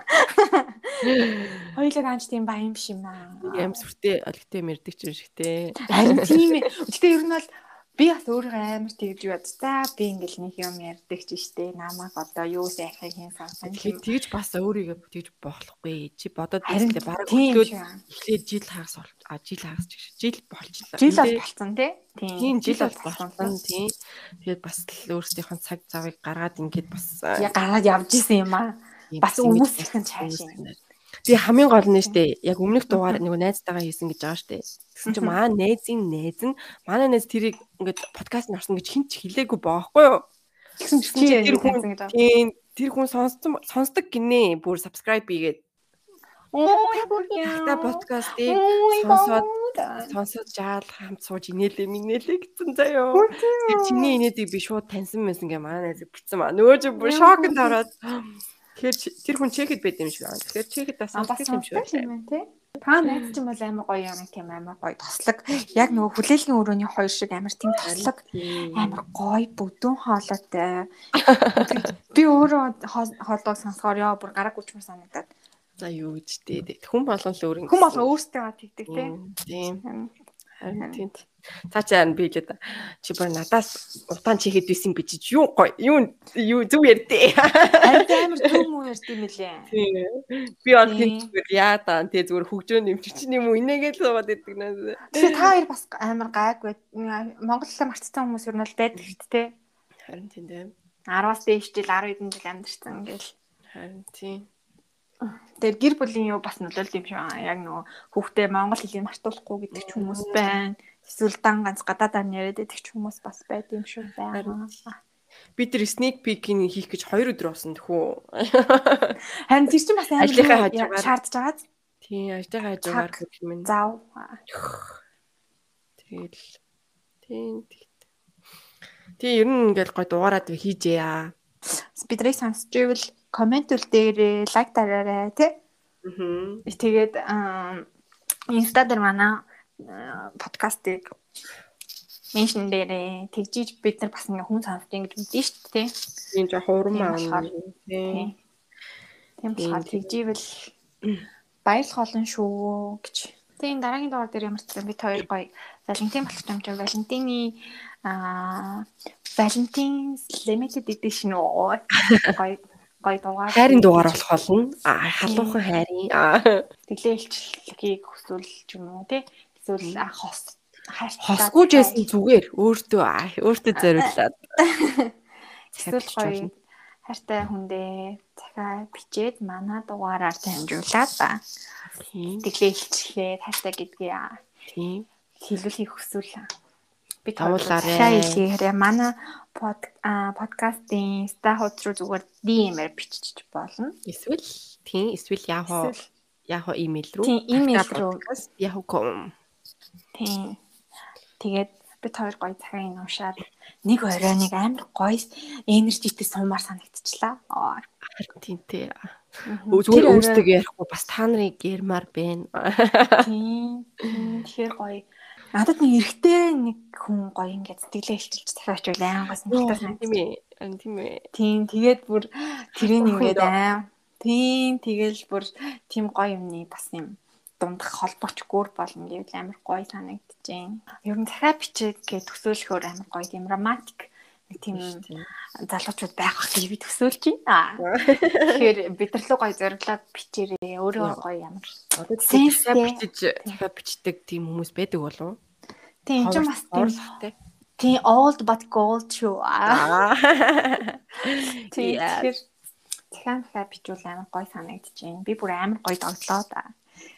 [1.75, 3.31] Хоёулаа ганц тийм баян биш юм аа.
[3.55, 5.71] Аим сүртэй олигтэй мэрдэг ч юм шигтэй.
[5.87, 6.63] Харин тийм ээ.
[6.87, 7.47] Гэхдээ ер нь бол
[7.95, 9.47] би бас өөрөө амар тэгж яд.
[9.47, 11.71] За би ингээл нэг юм ярьдаг ч штэ.
[11.75, 13.31] Намайг одоо юу сайхыг хийн.
[13.31, 16.11] Тэгэхээр тэгж бас өөрийгөө тэгж болохгүй.
[16.19, 17.65] Чи бодоод байслаа баг өглөө
[18.11, 20.99] эхлээд жил хагас а жил хагас ч гэж жил болчихлоо.
[20.99, 21.91] Жил бол болсон тий.
[22.19, 23.89] Тийм жил бол болсон тийм.
[24.43, 28.75] Тэгээд бас л өөрсдийнхөө цаг завыг гаргаад ингээд бас гараад явж исэн юм аа.
[29.21, 30.84] бас нь бас цааш юм.
[31.25, 34.61] Тэгээ хамгийн гол нь штэ яг өмнөх дугаар нэг найзтайгаа хийсэн гэж байгаа штэ.
[34.93, 36.53] Тэгсэн чинь маа найзын найз нь
[36.85, 40.21] манай найз тэрийг ингээд подкаст нь орсон гэж хинч хэлээгүй баахгүй юу?
[40.77, 41.97] Тэгсэн чинь тэр хүн
[42.77, 45.65] тэр хүн сонссон сонсдог гинэ бүр subscribe хийгээд
[46.53, 48.55] та подкастыг
[49.01, 49.47] сонсоод
[50.13, 53.17] сонсоод жаал хамт сууж инээлээ минээлээ гэсэн заяо.
[53.65, 56.53] Тэр чиний инээдийг би шууд таньсан байсан гэ манай найз битсэн маа.
[56.53, 57.91] Нөгөө чи бүр шокнд ороод
[58.75, 60.43] Тэгэхээр тэр хүн чехэд байд юм шиг байна.
[60.43, 62.19] Тэгэхээр чехэд бас А бас сонсдог юм шиг байна.
[62.19, 62.43] юм тий.
[62.75, 65.37] Та найз чинь бол амар гоё юм тийм амар гоё тослог.
[65.79, 68.17] Яг нөгөө хүлээлгийн өрөөний хоёр шиг амар тийм тослог
[68.75, 70.91] амар гоё бүдүүн хоолойтой.
[72.11, 75.27] Би өөрөө хоо- хоолойг сонсохоор яа бүр гараг гүчмөр санагдаад.
[75.79, 76.83] За юу гэж дээ.
[76.83, 77.67] Хүн болгон л өөр юм.
[77.71, 79.07] Хүн болго өөртөө тэгдэг тий.
[79.47, 80.11] Тийм.
[80.59, 81.09] Харин тийм.
[81.69, 82.55] Цаа чи харин би л да.
[83.03, 83.69] Чи бүр надаас
[84.07, 85.75] утаан чихэд байсан би чи юу гоё.
[85.77, 87.35] Юу юу зүг ярьдээ.
[87.35, 89.55] Харин амар төм үү ярьд юм лээ.
[89.67, 90.47] Тийм.
[90.63, 92.47] Би бол зүгээр яа та тий зүгээр
[93.03, 94.95] чи чинь юм уу инээгээл суугаад идэг наа.
[95.11, 96.73] Тэгэхээр та хоёр бас амар гайгүй.
[96.95, 99.47] Монголлоо марцсан хүмүүс ер нь бол байдаг шүү дээ.
[100.07, 100.65] Харин тийм дээ.
[101.05, 103.29] 10-аас дээш жил 10 хэдэн жил амьдэрсэн ингээл.
[103.69, 104.39] Харин тийм.
[105.61, 107.39] Тэр гэр бүлийн юу бас нөлөөлд юм шиг аа.
[107.39, 110.75] Яг нөгөө хүүхдээ монгол хэлийг мартуулахгүй гэдэг ч хүмүүс байна.
[111.07, 114.67] Эсвэл дан ганц гадаадаар нь яриад байдаг ч хүмүүс бас байд юм шиг байна.
[115.55, 118.03] Би тэр sneak peek-ийг хийх гэж 2 өдөр болсон тэхүү.
[119.49, 121.03] Харин тэр чинь бас Ажлынхаа хажуугаар.
[121.03, 121.55] шаардж байгаа.
[122.03, 123.63] Тийм, ажлынхаа хажуугаар хөх юм.
[123.63, 123.99] Зав.
[125.99, 126.39] Тэгэл.
[127.23, 127.63] Тийм.
[129.19, 131.31] Тийм ер нь ингээл гой дугаараад хийжээ яа.
[131.95, 135.51] Спидрийг сонсч ивэл комент үл дээрээ лайк дараарай тий.
[136.07, 136.63] Аа.
[136.63, 137.13] Тэгээд
[138.55, 139.43] инста дээр манай
[139.83, 141.11] аа, подкастыг
[142.31, 145.87] меншн дээрээ тэгжиж бид нар бас ингээ хүн сонсдгийг гэж мэдэн шүү дээ.
[146.31, 147.43] Тийм жоо хурам аа.
[147.83, 148.39] Тийм.
[149.39, 150.47] Тийм болохоор тэгживэл
[151.65, 153.17] баярлах олон шүү гэж.
[153.59, 155.51] Тийм дараагийн дугаар дээр ямар ч юм бид хоёр гоё
[155.87, 157.39] Валентин болох юм чинь Валентины
[158.03, 158.87] аа
[159.37, 160.15] Валентин
[160.47, 161.75] limited edition уу
[162.39, 162.59] гоё
[163.05, 163.51] гоё дугаар.
[163.53, 164.73] Хайрын дугаар болох болно.
[164.89, 166.09] Аа халуухан хайрын.
[166.89, 169.21] Тэглээ илчлэгийг хүсвэл ч юм уу тий.
[169.61, 174.35] Эсвэл хос Хосгүй жсэн зүгээр өөртөө өөртөө зориулаад.
[175.77, 176.53] Эсвэл гоё
[177.05, 181.11] хайртай хүндээ захаа бичээд манай дугаараар дамжуулаад
[182.09, 184.13] сэтгэлээ илчлээд хайртай гэдгийг
[184.73, 185.05] Тийм.
[185.41, 186.33] хэлүүлэхийг хүсвэл
[187.25, 188.21] би Тавуулаарай.
[188.21, 189.13] хэлэхээр манай
[189.55, 193.95] подкастын стахууд руу зүгээр DM-ээр бичиж болно.
[194.03, 194.43] Эсвэл
[194.83, 195.95] тийм эсвэл Эсвэл
[196.45, 197.25] яахоо имэйл рүү.
[197.25, 198.13] Тийм, имэйл рүү.
[198.59, 199.31] Yahoo.com.
[200.13, 200.59] тийм.
[201.39, 201.71] Тэгээд
[202.03, 203.37] бид хоёр гоё цагаан уншаад
[203.81, 205.17] нэг орой нэг амар гоё
[205.65, 207.41] энержитэй сумаар санагдчихлаа.
[207.49, 207.81] Аа.
[207.97, 208.91] Харин тийм тий.
[209.65, 212.45] Зүгээр өөртөө ярихгүй бас та нарыг гэрмаар байна.
[213.25, 215.01] Тийм, Тэгэхээр гоё.
[215.53, 220.01] Надад нэг эрэгтэй нэг хүн гоё ингээд сэтгэлээ илчилж захиач байл ангаас нэгтэй санагдав.
[220.01, 220.33] Тийм ээ.
[220.79, 221.17] Тийм ээ.
[221.35, 221.59] Тийм.
[221.69, 222.23] Тэгээд бүр
[222.77, 223.85] тэрийг ингээд аа.
[224.23, 224.81] Тийм.
[224.81, 225.43] Тэгэл бүр
[225.91, 227.17] тийм гоё юмны бас юм
[227.59, 230.81] дундах холбооч гүр болно гэвэл амар гоё санагдчихээн.
[231.07, 234.11] Ер нь захиа бичээд гээд төсөөлөхөөр амар гоё тийм романтик
[234.49, 234.77] нэг тийм
[235.57, 237.81] залуучууд байх гэж би төсөөлж байна.
[237.97, 241.65] Тэгэхээр бид нар луу гоё зориглоод бичээрээ өөрөө гоё ямар.
[242.21, 242.53] Тийм
[242.85, 243.17] бичиж
[243.57, 245.41] бичдэг тийм хүмүүс байдаг болов?
[246.05, 247.33] Тийм ч бас Орлоготой.
[247.81, 249.41] тийм old but gold шүү.
[251.73, 252.37] Тийм тэгэхээр
[253.25, 255.25] захиа бичүүл амар гоё санагдчихээн.
[255.25, 256.69] Би бүр амар гоё догтлоо да.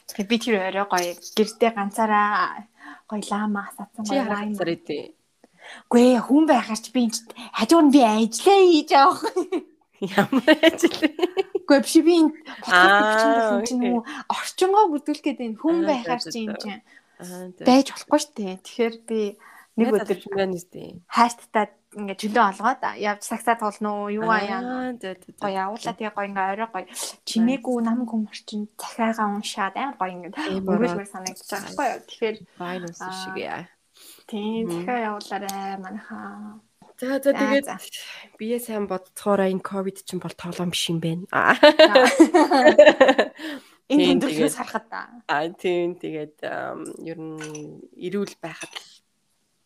[0.07, 2.63] Тэгэхээр би тэр орой гоё гэрдээ ганцаараа
[3.11, 4.55] гоё лама асаацсан Чи гоё харах
[5.67, 5.75] вайн.
[5.75, 5.87] зэрэг тий.
[5.91, 9.21] Гүй ээ, хүн байхаар ч би энэ чинь хажуур нь би ажиллаа хийж авах.
[9.97, 11.09] Ямар ажил вэ?
[11.67, 16.39] Гүй биш би энэ podcast чинь нөгөө орчингоо бүрдүүлэх гээд энэ хүн Аа, байхаар чи
[16.45, 16.81] юм чинь
[17.65, 18.55] байж болохгүй шүү дээ.
[18.61, 19.19] Тэгэхээр би
[19.77, 21.01] нэг өдөр байна үстэй.
[21.09, 21.65] хайрттай
[21.97, 24.93] ингээ чөлөө олгоод явж сагсаа туулна уу юу аяа
[25.41, 26.85] гоё явуулаа тэгээ гоё ингээ орой гоё
[27.25, 32.37] чимээгүй нам хүм орчин захиагаа уншаад амар гоё ингээ өнгөрөөр санагдаж байгаа байхгүй юу тэгэхээр
[32.61, 33.13] Вайнус Аа.
[33.17, 33.65] шиг яа.
[34.27, 36.59] Тийм захиа явуулаарай манайхаа
[36.99, 37.67] За за тэгээд
[38.41, 41.25] бие сайн бодцоороо энэ ковид чинь бол тоглоом биш юм байна.
[43.87, 44.85] Энэ тэгээд- харахад
[45.29, 46.41] Аа тийм тэгээд
[47.07, 48.81] ер нь эрүүл байхад л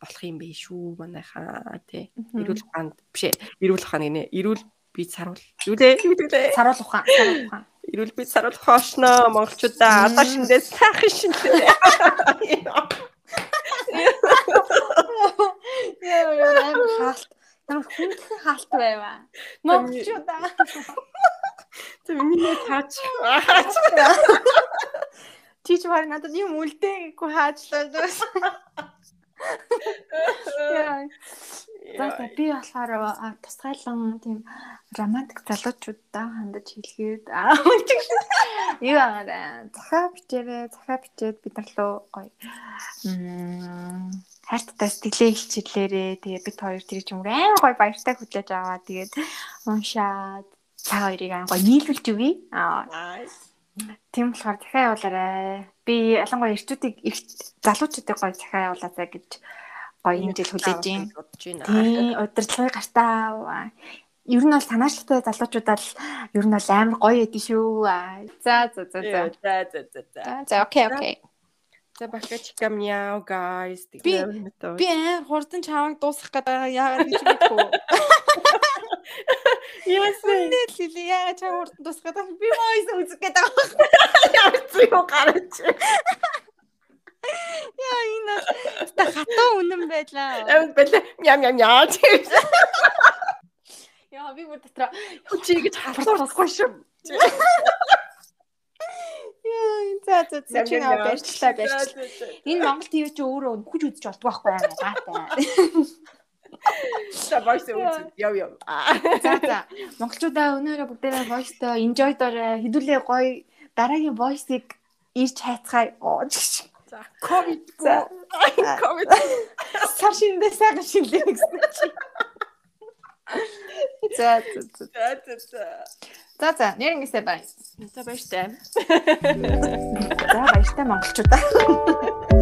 [0.04, 2.12] болох юм бэ шүү манайхаа тий.
[2.36, 3.36] Эрүүл ухаанд биш ээ.
[3.64, 4.28] Эрүүл ухаан гинэ.
[4.30, 4.62] Эрүүл
[4.94, 5.42] бие саруул.
[5.66, 6.04] Юу лээ?
[6.06, 6.52] Юу лээ?
[6.54, 7.64] саруул ухаан саруул ухаан
[7.96, 10.20] Эрүүл бие саруул хоошноо монголчуудаа Мм.
[10.22, 11.66] шиндээ сайхан шинлээ.
[16.02, 17.30] яа яа амар хаалт.
[17.70, 19.18] Ямар хүндхэн хаалт байваа
[19.64, 20.50] монголчуудаа
[22.06, 22.94] Тэг миний таач.
[25.64, 27.84] чи ч баар надад юм үлдээ гэхгүй хаачлаа
[31.98, 32.92] За за, би болохоор
[33.44, 34.40] тусгайлан тийм
[34.98, 37.56] романтик залуучуудаа хандаж хэлгээд аа
[38.90, 39.24] юу аа
[39.76, 42.32] захаа бичээрээ захаа бичээд бид нар лөө гоё.
[43.10, 44.12] М
[44.50, 49.12] хайртай сэтгэлээ илчилээрээ тэгээ бид хоёр тэр юм амар гоё баяртай хүлээж аваа тэгээд
[49.68, 50.48] уншаад
[50.88, 52.32] та хоёрыг аа гоё нийлүүлж өгье.
[52.52, 52.86] Аа
[54.12, 57.28] тийм болохоор захаа явуулаарай би ялангуяа эрчүүдийг эрт
[57.64, 59.30] залуучуудыг гоё захаа явуулаасаа гэж
[60.04, 61.04] гоё жил хүлээж юм
[61.72, 63.72] Тийм, удирдлагын гартаа.
[64.30, 65.88] Ер нь бол санаачлагтай залуучуудаа л
[66.38, 67.86] ер нь бол амар гоё эдэн шүү.
[68.44, 69.20] За за за за.
[69.42, 70.22] За за за за.
[70.24, 71.16] За, За окей окей.
[72.00, 73.86] За бахка чикам яа guys.
[74.04, 74.22] Би-
[74.78, 77.66] Би амар хурдан чаваг дуусгах гэдэг яагаад гэж мэдгүй.
[79.86, 83.46] яасан Үнэ л хэлээ яагаад чаваг хурдан дуусгах гэдэг би мойс үзэх гэдэг.
[84.40, 85.54] ямар зүг гарч.
[87.82, 88.36] Яа энэ
[88.98, 90.32] та хатаа үнэн байлаа.
[90.50, 91.86] Энд бэлээ ням ням яа.
[94.12, 94.90] Яа би бүр дотроо
[95.46, 96.70] Чи гэж халуурахгүй шүү.
[99.52, 102.30] яа за за за чи наа баярлалаа баярлалаа.
[102.46, 105.46] Энэ Монгол ТV чи өөрөө хүч үзэж болдгоо байхгүй амар гаатай.
[107.12, 107.96] За бойс үз.
[108.18, 108.52] Яв яв.
[109.24, 109.60] За за.
[110.00, 112.62] Монголчуудаа өнөөрөө бүгдээрээ voice-той enjoy доорой.
[112.64, 113.44] Хэдүүлээ гоё
[113.76, 114.76] дараагийн voice-ийг
[115.16, 115.96] ирж хайцгаая.
[116.00, 116.68] Оо чиш.
[116.92, 117.66] За ковид.
[117.80, 118.08] За.
[118.84, 119.10] Ковид.
[119.98, 121.88] Сар шиндээ сайхан шинлээ гэсэн чи.
[124.18, 124.86] За за за.
[124.92, 125.64] За за за.
[126.42, 127.46] За за, нэрнгээсээ бай.
[127.96, 128.58] За баяртай.
[130.34, 132.41] За баяртай монголчуудаа.